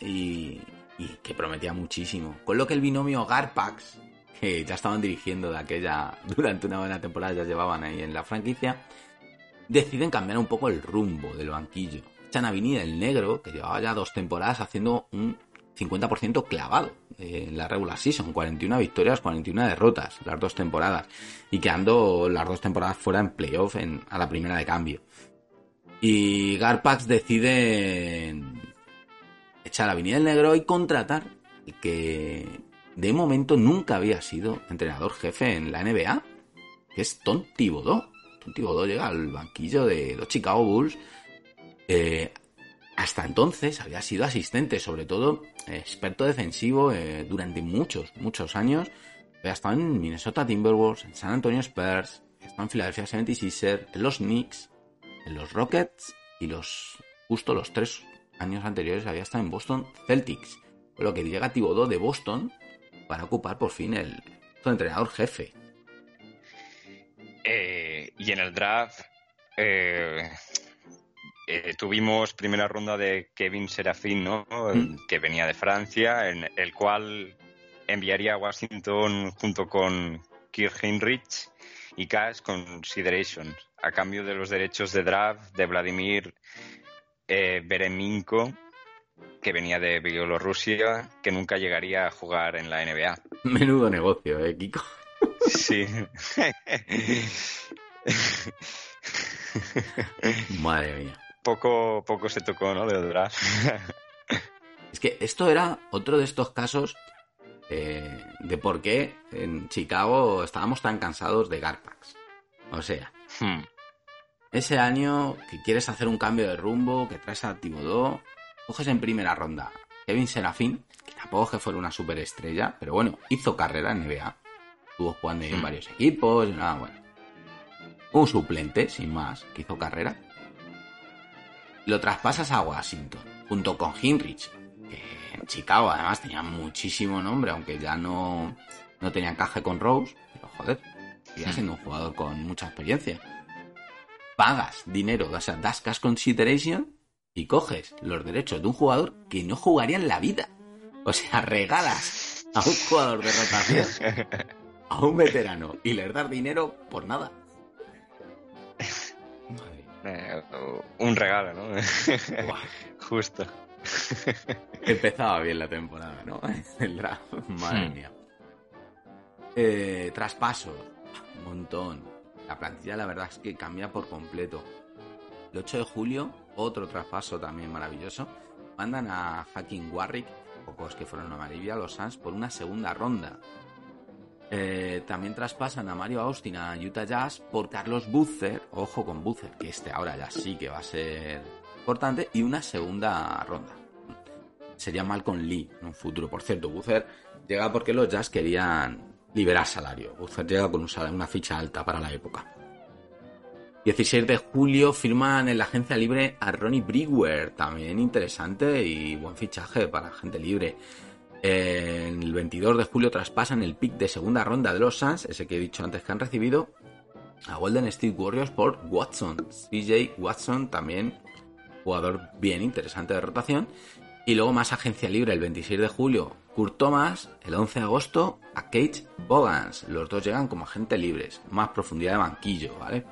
Y, 0.00 0.58
y 0.96 1.06
que 1.22 1.34
prometía 1.34 1.74
muchísimo. 1.74 2.38
Con 2.46 2.56
lo 2.56 2.66
que 2.66 2.72
el 2.72 2.80
binomio 2.80 3.26
Garpax, 3.26 3.98
que 4.40 4.64
ya 4.64 4.76
estaban 4.76 5.02
dirigiendo 5.02 5.52
de 5.52 5.58
aquella 5.58 6.16
durante 6.34 6.66
una 6.66 6.78
buena 6.78 6.98
temporada, 6.98 7.34
ya 7.34 7.44
llevaban 7.44 7.84
ahí 7.84 8.00
en 8.00 8.14
la 8.14 8.24
franquicia, 8.24 8.86
deciden 9.72 10.10
cambiar 10.10 10.38
un 10.38 10.46
poco 10.46 10.68
el 10.68 10.82
rumbo 10.82 11.34
del 11.34 11.50
banquillo. 11.50 12.02
Echan 12.28 12.44
a 12.44 12.50
Vinny 12.50 12.76
el 12.76 12.98
Negro, 12.98 13.42
que 13.42 13.50
llevaba 13.50 13.80
ya 13.80 13.94
dos 13.94 14.12
temporadas 14.12 14.60
haciendo 14.60 15.08
un 15.12 15.36
50% 15.76 16.46
clavado 16.46 16.92
en 17.18 17.56
la 17.56 17.68
regular 17.68 17.98
season, 17.98 18.32
41 18.32 18.78
victorias, 18.78 19.20
41 19.20 19.66
derrotas, 19.68 20.18
las 20.24 20.38
dos 20.38 20.54
temporadas, 20.54 21.06
y 21.50 21.58
quedando 21.58 22.28
las 22.28 22.46
dos 22.46 22.60
temporadas 22.60 22.96
fuera 22.96 23.20
en 23.20 23.30
playoff 23.30 23.76
a 24.08 24.18
la 24.18 24.28
primera 24.28 24.56
de 24.56 24.66
cambio. 24.66 25.00
Y 26.00 26.56
Garpax 26.58 27.06
decide 27.06 28.34
echar 29.64 29.88
a 29.88 29.94
Vinny 29.94 30.12
el 30.12 30.24
Negro 30.24 30.54
y 30.54 30.64
contratar 30.64 31.24
el 31.66 31.74
que 31.74 32.60
de 32.96 33.12
momento 33.12 33.56
nunca 33.56 33.96
había 33.96 34.20
sido 34.20 34.60
entrenador 34.68 35.12
jefe 35.12 35.54
en 35.54 35.72
la 35.72 35.82
NBA, 35.82 36.22
que 36.94 37.02
es 37.02 37.20
Tom. 37.20 37.44
Tom 38.42 38.52
Thibodeau 38.52 38.86
llega 38.86 39.06
al 39.06 39.28
banquillo 39.28 39.86
de 39.86 40.16
los 40.16 40.28
Chicago 40.28 40.64
Bulls. 40.64 40.98
Eh, 41.88 42.32
hasta 42.96 43.24
entonces 43.24 43.80
había 43.80 44.02
sido 44.02 44.24
asistente, 44.24 44.78
sobre 44.78 45.06
todo 45.06 45.42
experto 45.66 46.24
defensivo 46.24 46.92
eh, 46.92 47.24
durante 47.28 47.62
muchos, 47.62 48.12
muchos 48.16 48.56
años. 48.56 48.90
Había 49.40 49.52
estado 49.52 49.74
en 49.74 50.00
Minnesota 50.00 50.46
Timberwolves, 50.46 51.04
en 51.04 51.14
San 51.14 51.32
Antonio 51.32 51.60
Spurs, 51.60 52.22
estado 52.40 52.62
en 52.62 52.68
Philadelphia 52.68 53.04
76ers, 53.04 53.86
en 53.94 54.02
los 54.02 54.18
Knicks, 54.18 54.70
en 55.26 55.34
los 55.34 55.52
Rockets 55.52 56.14
y 56.40 56.46
los 56.46 56.98
justo 57.28 57.54
los 57.54 57.72
tres 57.72 58.02
años 58.38 58.64
anteriores 58.64 59.06
había 59.06 59.22
estado 59.22 59.44
en 59.44 59.50
Boston 59.50 59.86
Celtics. 60.06 60.58
Lo 60.98 61.14
que 61.14 61.24
llega 61.24 61.52
Thibodeau 61.52 61.86
de 61.86 61.96
Boston 61.96 62.52
para 63.08 63.24
ocupar 63.24 63.58
por 63.58 63.70
fin 63.70 63.94
el, 63.94 64.22
entrenador 64.64 65.08
jefe. 65.08 65.52
Eh, 67.44 67.91
y 68.24 68.30
en 68.30 68.38
el 68.38 68.54
draft 68.54 69.00
eh, 69.56 70.30
eh, 71.48 71.74
tuvimos 71.76 72.34
primera 72.34 72.68
ronda 72.68 72.96
de 72.96 73.30
Kevin 73.34 73.68
Serafín, 73.68 74.22
¿no? 74.22 74.46
Mm. 74.48 75.06
Que 75.08 75.18
venía 75.18 75.46
de 75.46 75.54
Francia, 75.54 76.28
en 76.28 76.48
el 76.56 76.72
cual 76.72 77.36
enviaría 77.88 78.34
a 78.34 78.38
Washington 78.38 79.32
junto 79.32 79.66
con 79.66 80.22
Kirk 80.52 80.84
Heinrich 80.84 81.48
y 81.96 82.06
Cash 82.06 82.40
Consideration 82.42 83.54
a 83.82 83.90
cambio 83.90 84.24
de 84.24 84.34
los 84.34 84.50
derechos 84.50 84.92
de 84.92 85.02
draft 85.02 85.56
de 85.56 85.66
Vladimir 85.66 86.32
Bereminko 87.26 88.52
que 89.42 89.52
venía 89.52 89.80
de 89.80 89.98
Bielorrusia, 89.98 91.10
que 91.22 91.32
nunca 91.32 91.56
llegaría 91.56 92.06
a 92.06 92.10
jugar 92.10 92.56
en 92.56 92.70
la 92.70 92.84
NBA. 92.84 93.18
Menudo 93.44 93.90
negocio, 93.90 94.44
¿eh, 94.44 94.56
Kiko? 94.56 94.82
Sí. 95.48 95.84
Madre 100.60 101.04
mía. 101.04 101.18
Poco, 101.42 102.04
poco 102.06 102.28
se 102.28 102.40
tocó, 102.40 102.74
¿no? 102.74 102.86
De 102.86 103.00
draft. 103.00 103.36
es 104.92 105.00
que 105.00 105.16
esto 105.20 105.48
era 105.48 105.78
otro 105.90 106.18
de 106.18 106.24
estos 106.24 106.50
casos 106.50 106.96
eh, 107.70 108.24
de 108.40 108.58
por 108.58 108.80
qué 108.80 109.16
en 109.32 109.68
Chicago 109.68 110.44
estábamos 110.44 110.82
tan 110.82 110.98
cansados 110.98 111.48
de 111.48 111.60
Garpax. 111.60 112.16
O 112.70 112.82
sea, 112.82 113.12
hmm. 113.40 113.60
ese 114.52 114.78
año 114.78 115.36
que 115.50 115.62
quieres 115.62 115.88
hacer 115.88 116.08
un 116.08 116.18
cambio 116.18 116.48
de 116.48 116.56
rumbo, 116.56 117.08
que 117.08 117.18
traes 117.18 117.44
a 117.44 117.58
Tibodó, 117.58 118.20
coges 118.66 118.88
en 118.88 119.00
primera 119.00 119.34
ronda 119.34 119.72
Kevin 120.06 120.26
Serafín, 120.26 120.84
que 121.04 121.12
tampoco 121.12 121.44
es 121.44 121.50
que 121.50 121.58
fuera 121.58 121.78
una 121.78 121.90
superestrella, 121.90 122.76
pero 122.78 122.94
bueno, 122.94 123.18
hizo 123.30 123.56
carrera 123.56 123.92
en 123.92 124.06
NBA. 124.06 124.36
Estuvo 124.90 125.14
jugando 125.14 125.44
en 125.44 125.58
hmm. 125.58 125.62
varios 125.62 125.88
equipos, 125.90 126.48
nada, 126.48 126.74
bueno. 126.74 127.01
Un 128.12 128.26
suplente, 128.26 128.88
sin 128.88 129.12
más, 129.12 129.44
que 129.54 129.62
hizo 129.62 129.78
carrera. 129.78 130.16
Lo 131.86 132.00
traspasas 132.00 132.50
a 132.52 132.60
Washington, 132.60 133.22
junto 133.48 133.76
con 133.76 133.94
Hinrich, 134.00 134.50
que 134.88 135.00
en 135.34 135.46
Chicago 135.46 135.90
además 135.90 136.20
tenía 136.20 136.42
muchísimo 136.42 137.22
nombre, 137.22 137.50
aunque 137.50 137.78
ya 137.78 137.96
no, 137.96 138.56
no 139.00 139.12
tenía 139.12 139.30
encaje 139.30 139.62
con 139.62 139.80
Rose, 139.80 140.14
pero 140.34 140.48
joder, 140.56 140.80
sigue 141.34 141.46
hmm. 141.48 141.52
siendo 141.52 141.72
un 141.72 141.78
jugador 141.78 142.14
con 142.14 142.42
mucha 142.44 142.66
experiencia. 142.66 143.20
Pagas 144.36 144.82
dinero, 144.86 145.30
o 145.30 145.40
sea, 145.40 145.56
das 145.56 145.80
cash 145.80 146.00
consideration 146.00 146.96
y 147.34 147.46
coges 147.46 147.94
los 148.02 148.24
derechos 148.24 148.60
de 148.60 148.68
un 148.68 148.74
jugador 148.74 149.14
que 149.28 149.42
no 149.42 149.56
jugaría 149.56 149.96
en 149.96 150.08
la 150.08 150.20
vida. 150.20 150.48
O 151.04 151.12
sea, 151.12 151.40
regalas 151.40 152.46
a 152.54 152.60
un 152.60 152.74
jugador 152.88 153.24
de 153.24 153.32
rotación, 153.32 154.26
a 154.88 155.04
un 155.04 155.16
veterano, 155.16 155.76
y 155.82 155.94
les 155.94 156.12
das 156.12 156.30
dinero 156.30 156.76
por 156.90 157.06
nada. 157.06 157.32
Eh, 160.04 160.42
un 160.98 161.16
regalo, 161.16 161.52
¿no? 161.52 161.80
Justo. 163.08 163.46
Empezaba 164.82 165.40
bien 165.40 165.58
la 165.58 165.68
temporada, 165.68 166.22
¿no? 166.24 166.40
El 166.78 166.96
draft, 166.96 167.32
madre 167.48 167.88
hmm. 167.88 167.92
mía. 167.92 168.12
Eh, 169.54 170.10
traspasos, 170.14 170.74
un 171.38 171.44
montón. 171.44 172.04
La 172.48 172.58
plantilla, 172.58 172.96
la 172.96 173.06
verdad 173.06 173.28
es 173.30 173.38
que 173.38 173.54
cambia 173.54 173.90
por 173.92 174.08
completo. 174.08 174.62
El 175.52 175.58
8 175.58 175.78
de 175.78 175.84
julio 175.84 176.32
otro 176.56 176.86
traspaso 176.86 177.38
también 177.38 177.72
maravilloso. 177.72 178.26
Mandan 178.76 179.08
a 179.08 179.46
Hacking 179.54 179.90
Warwick, 179.92 180.26
pocos 180.66 180.94
que 180.94 181.06
fueron 181.06 181.32
a 181.32 181.36
Maribia, 181.36 181.76
los 181.76 181.92
Suns, 181.92 182.16
por 182.16 182.32
una 182.32 182.50
segunda 182.50 182.94
ronda. 182.94 183.38
Eh, 184.54 185.02
también 185.06 185.34
traspasan 185.34 185.88
a 185.88 185.94
Mario 185.94 186.20
Austin 186.20 186.56
a 186.56 186.76
Utah 186.76 187.04
Jazz 187.04 187.40
por 187.40 187.70
Carlos 187.70 188.06
Boozer, 188.12 188.60
ojo 188.72 189.02
con 189.02 189.24
Boozer, 189.24 189.52
que 189.52 189.70
este 189.70 189.90
ahora 189.90 190.14
ya 190.14 190.30
sí 190.30 190.56
que 190.56 190.68
va 190.68 190.76
a 190.76 190.82
ser 190.82 191.40
importante, 191.78 192.28
y 192.34 192.42
una 192.42 192.60
segunda 192.60 193.42
ronda. 193.44 193.72
Sería 194.76 195.04
Malcolm 195.04 195.40
Lee 195.40 195.70
en 195.80 195.86
un 195.86 195.94
futuro. 195.94 196.28
Por 196.28 196.42
cierto, 196.42 196.68
Boozer 196.68 197.06
llega 197.48 197.72
porque 197.72 197.94
los 197.94 198.10
Jazz 198.10 198.28
querían 198.28 199.16
liberar 199.32 199.64
salario. 199.64 200.14
Boozer 200.18 200.46
llega 200.46 200.70
con 200.70 200.86
una 201.10 201.26
ficha 201.26 201.58
alta 201.58 201.82
para 201.82 201.98
la 201.98 202.12
época. 202.12 202.44
16 203.86 204.26
de 204.26 204.36
julio 204.36 204.92
firman 204.92 205.48
en 205.48 205.56
la 205.56 205.64
agencia 205.64 205.96
libre 205.96 206.36
a 206.38 206.52
Ronnie 206.52 206.82
Brewer, 206.82 207.52
también 207.52 207.98
interesante 207.98 208.84
y 208.84 209.16
buen 209.16 209.34
fichaje 209.34 209.88
para 209.88 210.10
gente 210.10 210.38
libre. 210.38 210.76
El 211.42 212.32
22 212.32 212.78
de 212.78 212.84
julio 212.84 213.10
traspasan 213.10 213.62
el 213.62 213.74
pick 213.74 213.94
de 213.94 214.08
segunda 214.08 214.44
ronda 214.44 214.72
de 214.72 214.80
los 214.80 214.98
Suns, 214.98 215.24
ese 215.26 215.46
que 215.46 215.56
he 215.56 215.60
dicho 215.60 215.84
antes 215.84 216.02
que 216.02 216.12
han 216.12 216.20
recibido, 216.20 216.70
a 217.48 217.56
Golden 217.56 217.86
State 217.86 218.14
Warriors 218.16 218.50
por 218.50 218.78
Watson. 218.88 219.48
CJ 219.50 220.14
Watson 220.18 220.70
también 220.70 221.18
jugador 221.84 222.30
bien 222.38 222.62
interesante 222.62 223.14
de 223.14 223.20
rotación. 223.20 223.68
Y 224.24 224.36
luego 224.36 224.52
más 224.52 224.72
agencia 224.72 225.10
libre 225.10 225.32
el 225.32 225.40
26 225.40 225.80
de 225.80 225.88
julio, 225.88 226.36
Kurt 226.54 226.78
Thomas, 226.78 227.28
el 227.42 227.54
11 227.54 227.80
de 227.80 227.84
agosto 227.84 228.38
a 228.54 228.64
Kate 228.64 229.04
Bogans. 229.26 229.84
Los 229.88 230.08
dos 230.08 230.24
llegan 230.24 230.46
como 230.46 230.64
agentes 230.64 231.00
libres, 231.00 231.40
más 231.50 231.70
profundidad 231.70 232.12
de 232.12 232.18
banquillo, 232.18 232.78
¿vale? 232.78 233.04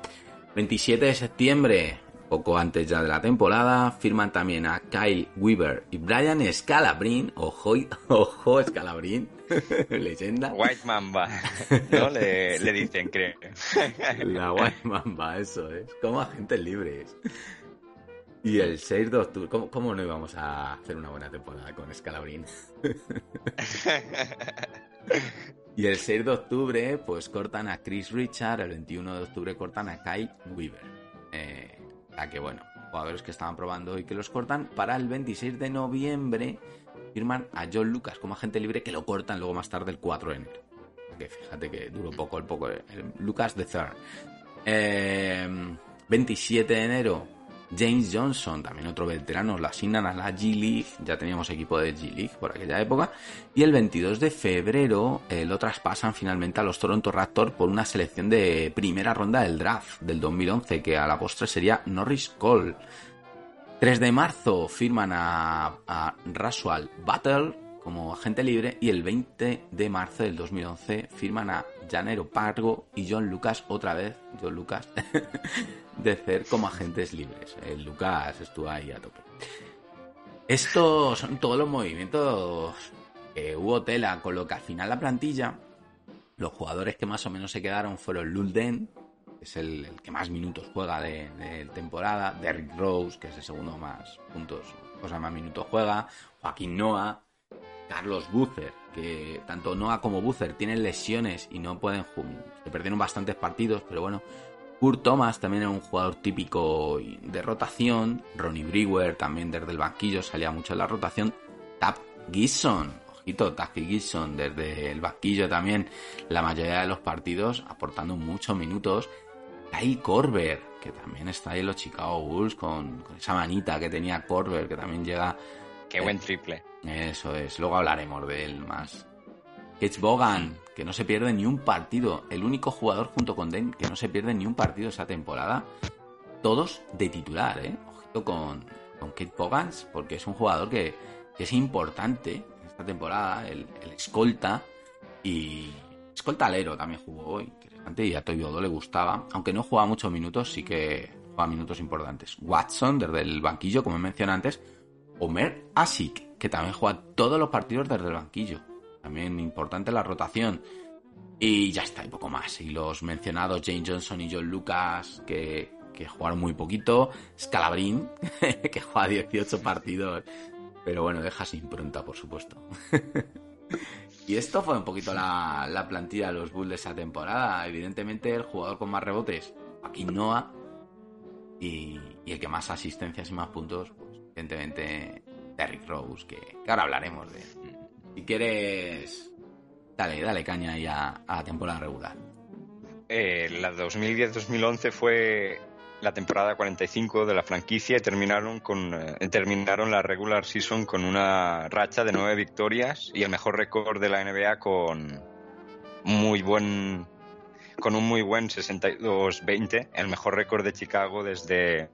27 0.55 1.05
de 1.05 1.15
septiembre, 1.15 1.99
poco 2.31 2.57
antes 2.57 2.87
ya 2.87 3.01
de 3.01 3.09
la 3.09 3.19
temporada, 3.19 3.91
firman 3.91 4.31
también 4.31 4.65
a 4.65 4.79
Kyle 4.89 5.27
Weaver 5.35 5.83
y 5.91 5.97
Brian 5.97 6.41
Scalabrin, 6.53 7.33
ojo, 7.35 7.75
ojo 8.07 8.63
Scalabrin, 8.63 9.27
leyenda. 9.89 10.53
White 10.53 10.85
Mamba, 10.85 11.27
¿no? 11.91 12.09
Le, 12.09 12.71
dicen, 12.71 13.09
creo. 13.09 13.33
La 14.23 14.53
White 14.53 14.79
Mamba, 14.83 15.39
eso 15.39 15.69
es, 15.73 15.93
como 16.01 16.21
agentes 16.21 16.57
libres. 16.61 17.17
Y 18.45 18.59
el 18.59 18.79
6 18.79 19.11
de 19.11 19.17
octubre, 19.17 19.49
¿cómo, 19.49 19.69
¿cómo, 19.69 19.93
no 19.93 20.01
íbamos 20.01 20.33
a 20.35 20.75
hacer 20.75 20.95
una 20.95 21.09
buena 21.09 21.29
temporada 21.29 21.75
con 21.75 21.93
Scalabrin? 21.93 22.45
Y 25.75 25.85
el 25.85 25.97
6 25.97 26.23
de 26.23 26.31
octubre, 26.31 26.97
pues 26.97 27.27
cortan 27.27 27.67
a 27.67 27.79
Chris 27.79 28.09
Richard, 28.11 28.61
el 28.61 28.69
21 28.69 29.15
de 29.17 29.23
octubre 29.23 29.57
cortan 29.57 29.89
a 29.89 30.01
Kai 30.01 30.31
Weaver. 30.55 30.81
Eh, 31.33 31.80
a 32.17 32.29
que 32.29 32.39
bueno, 32.39 32.61
jugadores 32.89 33.21
que 33.23 33.31
estaban 33.31 33.55
probando 33.55 33.97
y 33.97 34.03
que 34.03 34.15
los 34.15 34.29
cortan. 34.29 34.69
Para 34.75 34.95
el 34.95 35.07
26 35.07 35.57
de 35.59 35.69
noviembre 35.69 36.59
firman 37.13 37.47
a 37.53 37.67
John 37.71 37.89
Lucas 37.91 38.19
como 38.19 38.33
agente 38.33 38.59
libre 38.59 38.83
que 38.83 38.91
lo 38.91 39.05
cortan 39.05 39.39
luego 39.39 39.53
más 39.53 39.69
tarde 39.69 39.91
el 39.91 39.99
4 39.99 40.31
de 40.31 40.35
enero. 40.37 40.61
Que 41.17 41.29
fíjate 41.29 41.69
que 41.69 41.89
duró 41.89 42.11
poco 42.11 42.37
el 42.37 42.45
poco. 42.45 42.69
Lucas 43.19 43.55
de 43.55 43.65
Third. 43.65 43.95
27 46.09 46.73
de 46.73 46.83
enero 46.83 47.27
James 47.77 48.09
Johnson, 48.11 48.61
también 48.61 48.87
otro 48.87 49.05
veterano, 49.05 49.57
lo 49.57 49.67
asignan 49.67 50.05
a 50.05 50.13
la 50.13 50.31
G-League, 50.31 50.85
ya 51.03 51.17
teníamos 51.17 51.49
equipo 51.49 51.79
de 51.79 51.95
G-League 51.95 52.31
por 52.39 52.51
aquella 52.51 52.79
época, 52.79 53.11
y 53.55 53.63
el 53.63 53.71
22 53.71 54.19
de 54.19 54.31
febrero 54.31 55.21
eh, 55.29 55.45
lo 55.45 55.57
traspasan 55.57 56.13
finalmente 56.13 56.59
a 56.59 56.63
los 56.63 56.79
Toronto 56.79 57.11
Raptors 57.11 57.53
por 57.53 57.69
una 57.69 57.85
selección 57.85 58.29
de 58.29 58.71
primera 58.75 59.13
ronda 59.13 59.41
del 59.41 59.57
draft 59.57 60.01
del 60.01 60.19
2011, 60.19 60.81
que 60.81 60.97
a 60.97 61.07
la 61.07 61.19
postre 61.19 61.47
sería 61.47 61.81
Norris 61.85 62.29
Cole. 62.37 62.75
3 63.79 63.99
de 63.99 64.11
marzo 64.11 64.67
firman 64.67 65.11
a, 65.11 65.73
a 65.87 66.15
Rasual 66.25 66.89
Battle 67.03 67.61
como 67.83 68.13
agente 68.13 68.43
libre 68.43 68.77
y 68.79 68.89
el 68.89 69.03
20 69.03 69.65
de 69.71 69.89
marzo 69.89 70.23
del 70.23 70.35
2011 70.35 71.09
firman 71.13 71.49
a 71.49 71.65
Janero 71.89 72.29
Pargo 72.29 72.87
y 72.95 73.09
John 73.09 73.29
Lucas 73.29 73.63
otra 73.67 73.93
vez, 73.93 74.15
John 74.41 74.55
Lucas, 74.55 74.87
de 75.97 76.15
ser 76.17 76.45
como 76.45 76.67
agentes 76.67 77.13
libres. 77.13 77.55
El 77.65 77.83
Lucas 77.83 78.39
estuvo 78.41 78.69
ahí 78.69 78.91
a 78.91 78.99
tope. 78.99 79.21
Estos 80.47 81.19
son 81.19 81.37
todos 81.37 81.57
los 81.57 81.69
movimientos 81.69 82.75
que 83.33 83.55
hubo 83.55 83.83
tela, 83.83 84.19
con 84.21 84.35
lo 84.35 84.45
que 84.45 84.55
al 84.55 84.61
final 84.61 84.89
la 84.89 84.99
plantilla, 84.99 85.55
los 86.37 86.51
jugadores 86.51 86.97
que 86.97 87.05
más 87.05 87.25
o 87.25 87.29
menos 87.29 87.51
se 87.51 87.61
quedaron 87.61 87.97
fueron 87.97 88.33
Lulden, 88.33 88.89
que 89.39 89.45
es 89.45 89.55
el, 89.57 89.87
que 90.03 90.11
más 90.11 90.29
minutos 90.29 90.69
juega 90.73 90.99
de, 90.99 91.69
temporada, 91.73 92.33
Derrick 92.33 92.75
Rose, 92.77 93.17
que 93.19 93.27
es 93.27 93.37
el 93.37 93.43
segundo 93.43 93.77
más 93.77 94.19
puntos, 94.33 94.61
o 95.01 95.07
sea, 95.07 95.19
más 95.19 95.31
minutos 95.31 95.67
juega, 95.69 96.07
Joaquín 96.41 96.75
Noah, 96.75 97.21
Carlos 97.87 98.29
Bucer, 98.31 98.73
que 98.93 99.41
tanto 99.47 99.75
Noah 99.75 100.01
como 100.01 100.21
Bucer 100.21 100.53
tienen 100.53 100.83
lesiones 100.83 101.47
y 101.51 101.59
no 101.59 101.79
pueden 101.79 102.05
se 102.63 102.71
perdieron 102.71 102.99
bastantes 102.99 103.35
partidos, 103.35 103.83
pero 103.87 104.01
bueno, 104.01 104.21
Kurt 104.81 105.03
Thomas 105.03 105.39
también 105.39 105.61
era 105.61 105.69
un 105.69 105.79
jugador 105.79 106.15
típico 106.15 106.99
de 107.21 107.41
rotación, 107.43 108.23
Ronnie 108.35 108.63
Brewer 108.63 109.15
también 109.15 109.51
desde 109.51 109.69
el 109.69 109.77
banquillo 109.77 110.23
salía 110.23 110.49
mucho 110.49 110.73
en 110.73 110.79
la 110.79 110.87
rotación, 110.87 111.31
Tap 111.77 111.97
Gibson, 112.31 112.91
ojito, 113.11 113.53
Tap 113.53 113.75
Gibson 113.75 114.35
desde 114.35 114.89
el 114.91 114.99
banquillo 114.99 115.47
también. 115.47 115.87
La 116.29 116.41
mayoría 116.41 116.81
de 116.81 116.87
los 116.87 116.97
partidos 116.97 117.63
aportando 117.69 118.15
muchos 118.15 118.57
minutos, 118.57 119.07
Kyle 119.71 119.99
Corber, 119.99 120.59
que 120.81 120.91
también 120.91 121.27
está 121.27 121.51
ahí 121.51 121.59
en 121.59 121.67
los 121.67 121.75
Chicago 121.75 122.19
Bulls 122.19 122.55
con, 122.55 123.01
con 123.01 123.17
esa 123.17 123.35
manita 123.35 123.79
que 123.79 123.87
tenía 123.87 124.25
Corber, 124.25 124.67
que 124.67 124.75
también 124.75 125.05
llega. 125.05 125.37
Qué 125.87 126.01
buen 126.01 126.17
triple. 126.17 126.63
Eso 126.83 127.35
es, 127.35 127.59
luego 127.59 127.75
hablaremos 127.75 128.27
de 128.27 128.45
él 128.45 128.59
más. 128.61 129.05
Ketch 129.81 129.99
Bogan, 129.99 130.55
que 130.75 130.85
no 130.85 130.93
se 130.93 131.05
pierde 131.05 131.33
ni 131.33 131.43
un 131.43 131.57
partido. 131.57 132.25
El 132.29 132.43
único 132.43 132.69
jugador 132.69 133.07
junto 133.07 133.35
con 133.35 133.49
Den 133.49 133.71
que 133.71 133.89
no 133.89 133.95
se 133.95 134.09
pierde 134.09 134.31
ni 134.31 134.45
un 134.45 134.53
partido 134.53 134.89
esa 134.89 135.07
temporada. 135.07 135.65
Todos 136.43 136.83
de 136.93 137.09
titular, 137.09 137.57
¿eh? 137.65 137.75
Ojito 137.87 138.23
con, 138.23 138.63
con 138.99 139.09
Kate 139.09 139.33
Bogans, 139.35 139.87
porque 139.91 140.17
es 140.17 140.27
un 140.27 140.35
jugador 140.35 140.69
que, 140.69 140.93
es 141.39 141.51
importante 141.51 142.35
en 142.35 142.67
esta 142.67 142.85
temporada. 142.85 143.49
El, 143.49 143.65
escolta 143.95 144.61
y 145.23 145.71
escolta 146.13 146.45
alero 146.45 146.77
también 146.77 147.01
jugó 147.03 147.25
hoy. 147.25 147.45
Interesante 147.45 148.05
y 148.05 148.13
a 148.13 148.23
Toyodo 148.23 148.61
le 148.61 148.67
gustaba. 148.67 149.27
Aunque 149.31 149.51
no 149.51 149.63
juega 149.63 149.87
muchos 149.87 150.11
minutos, 150.11 150.51
sí 150.51 150.61
que 150.61 151.09
juega 151.33 151.47
minutos 151.47 151.79
importantes. 151.79 152.37
Watson, 152.39 152.99
desde 152.99 153.21
el 153.21 153.41
banquillo, 153.41 153.83
como 153.83 153.97
mencioné 153.97 154.33
antes 154.33 154.61
Omer 155.17 155.71
Asik, 155.73 156.37
que 156.37 156.49
también 156.49 156.75
juega 156.75 157.01
todos 157.15 157.39
los 157.39 157.49
partidos 157.49 157.89
desde 157.89 158.05
el 158.05 158.13
banquillo. 158.13 158.70
También 159.01 159.39
importante 159.39 159.91
la 159.91 160.03
rotación. 160.03 160.61
Y 161.39 161.71
ya 161.71 161.83
está, 161.83 162.05
y 162.05 162.07
poco 162.07 162.29
más. 162.29 162.61
Y 162.61 162.69
los 162.69 163.01
mencionados 163.03 163.61
Jane 163.65 163.83
Johnson 163.85 164.21
y 164.21 164.31
John 164.31 164.45
Lucas, 164.45 165.23
que, 165.25 165.71
que 165.93 166.07
jugaron 166.07 166.39
muy 166.39 166.53
poquito. 166.53 167.09
Scalabrin, 167.37 168.07
que 168.71 168.79
juega 168.79 169.07
18 169.07 169.61
partidos. 169.61 170.23
Pero 170.85 171.03
bueno, 171.03 171.21
deja 171.21 171.45
sin 171.45 171.67
pronta, 171.67 172.03
por 172.05 172.15
supuesto. 172.15 172.57
y 174.27 174.35
esto 174.35 174.61
fue 174.61 174.77
un 174.77 174.83
poquito 174.83 175.13
la, 175.13 175.67
la, 175.69 175.87
plantilla 175.87 176.27
de 176.27 176.33
los 176.33 176.51
Bulls 176.51 176.69
de 176.69 176.75
esa 176.75 176.93
temporada. 176.93 177.65
Evidentemente, 177.67 178.33
el 178.33 178.43
jugador 178.43 178.77
con 178.77 178.89
más 178.89 179.03
rebotes, 179.03 179.53
aquí 179.83 180.05
Noah. 180.05 180.51
Y, 181.59 181.99
y 182.25 182.31
el 182.31 182.39
que 182.39 182.47
más 182.47 182.69
asistencias 182.71 183.29
y 183.29 183.33
más 183.33 183.49
puntos, 183.49 183.91
evidentemente 184.31 185.21
Derrick 185.55 185.87
Rose, 185.87 186.25
que, 186.25 186.57
ahora 186.67 186.83
hablaremos 186.83 187.31
de. 187.31 187.39
Si 188.15 188.23
quieres, 188.23 189.31
dale, 189.97 190.21
dale 190.21 190.43
caña 190.43 190.77
ya 190.77 191.23
a, 191.27 191.37
la 191.37 191.43
temporada 191.43 191.79
regular. 191.79 192.15
Eh, 193.07 193.49
la 193.59 193.71
2010-2011 193.71 194.91
fue 194.91 195.59
la 196.01 196.13
temporada 196.13 196.55
45 196.55 197.25
de 197.25 197.33
la 197.33 197.43
franquicia 197.43 197.97
y 197.97 197.99
terminaron 197.99 198.59
con 198.59 198.93
eh, 198.93 199.29
terminaron 199.29 199.91
la 199.91 200.01
regular 200.01 200.45
season 200.45 200.85
con 200.85 201.03
una 201.03 201.67
racha 201.69 202.03
de 202.03 202.11
nueve 202.11 202.35
victorias 202.35 203.11
y 203.13 203.23
el 203.23 203.29
mejor 203.29 203.57
récord 203.57 204.01
de 204.01 204.09
la 204.09 204.23
NBA 204.23 204.59
con 204.59 205.21
muy 206.03 206.41
buen 206.41 207.05
con 207.79 207.95
un 207.95 208.07
muy 208.07 208.21
buen 208.21 208.49
62-20, 208.49 209.89
el 209.93 210.07
mejor 210.07 210.35
récord 210.35 210.63
de 210.63 210.73
Chicago 210.73 211.23
desde 211.23 211.89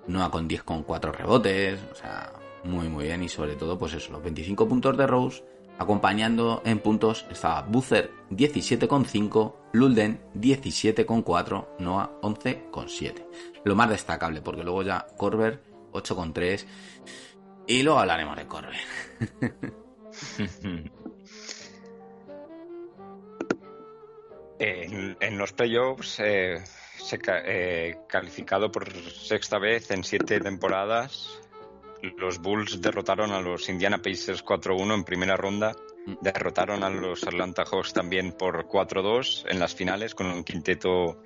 Noah 0.07 0.29
con 0.29 0.47
10,4 0.47 1.11
rebotes, 1.11 1.79
o 1.91 1.95
sea, 1.95 2.31
muy 2.63 2.87
muy 2.87 3.05
bien 3.05 3.23
y 3.23 3.29
sobre 3.29 3.55
todo 3.55 3.77
pues 3.77 3.93
eso, 3.93 4.11
los 4.11 4.21
25 4.21 4.67
puntos 4.67 4.95
de 4.95 5.07
Rose, 5.07 5.43
acompañando 5.79 6.61
en 6.65 6.79
puntos 6.79 7.25
estaba 7.31 7.63
Boozer 7.63 8.11
17,5, 8.29 9.55
Lulden 9.73 10.21
17,4, 10.35 11.67
Noah 11.79 12.11
11,7. 12.21 13.25
Lo 13.63 13.75
más 13.75 13.89
destacable 13.89 14.41
porque 14.41 14.63
luego 14.63 14.83
ya 14.83 15.07
Corber 15.17 15.63
8,3 15.91 16.65
y 17.67 17.81
luego 17.83 17.99
hablaremos 17.99 18.37
de 18.37 18.47
Corber. 18.47 18.75
En, 24.59 25.37
los 25.37 25.53
playoffs, 25.53 26.19
eh, 26.19 26.61
se, 26.97 27.17
eh, 27.45 27.97
calificado 28.07 28.69
por 28.69 28.91
sexta 28.91 29.57
vez 29.57 29.89
en 29.91 30.03
siete 30.03 30.41
temporadas, 30.41 31.39
los 32.17 32.39
Bulls 32.39 32.81
derrotaron 32.81 33.31
a 33.31 33.41
los 33.41 33.69
Indiana 33.69 33.97
Pacers 33.97 34.43
4-1 34.43 34.95
en 34.95 35.03
primera 35.03 35.37
ronda. 35.37 35.73
Derrotaron 36.21 36.83
a 36.83 36.89
los 36.89 37.23
Atlanta 37.25 37.63
Hawks 37.65 37.93
también 37.93 38.33
por 38.33 38.67
4-2 38.67 39.45
en 39.49 39.59
las 39.59 39.75
finales 39.75 40.15
con 40.15 40.27
un 40.27 40.43
quinteto 40.43 41.23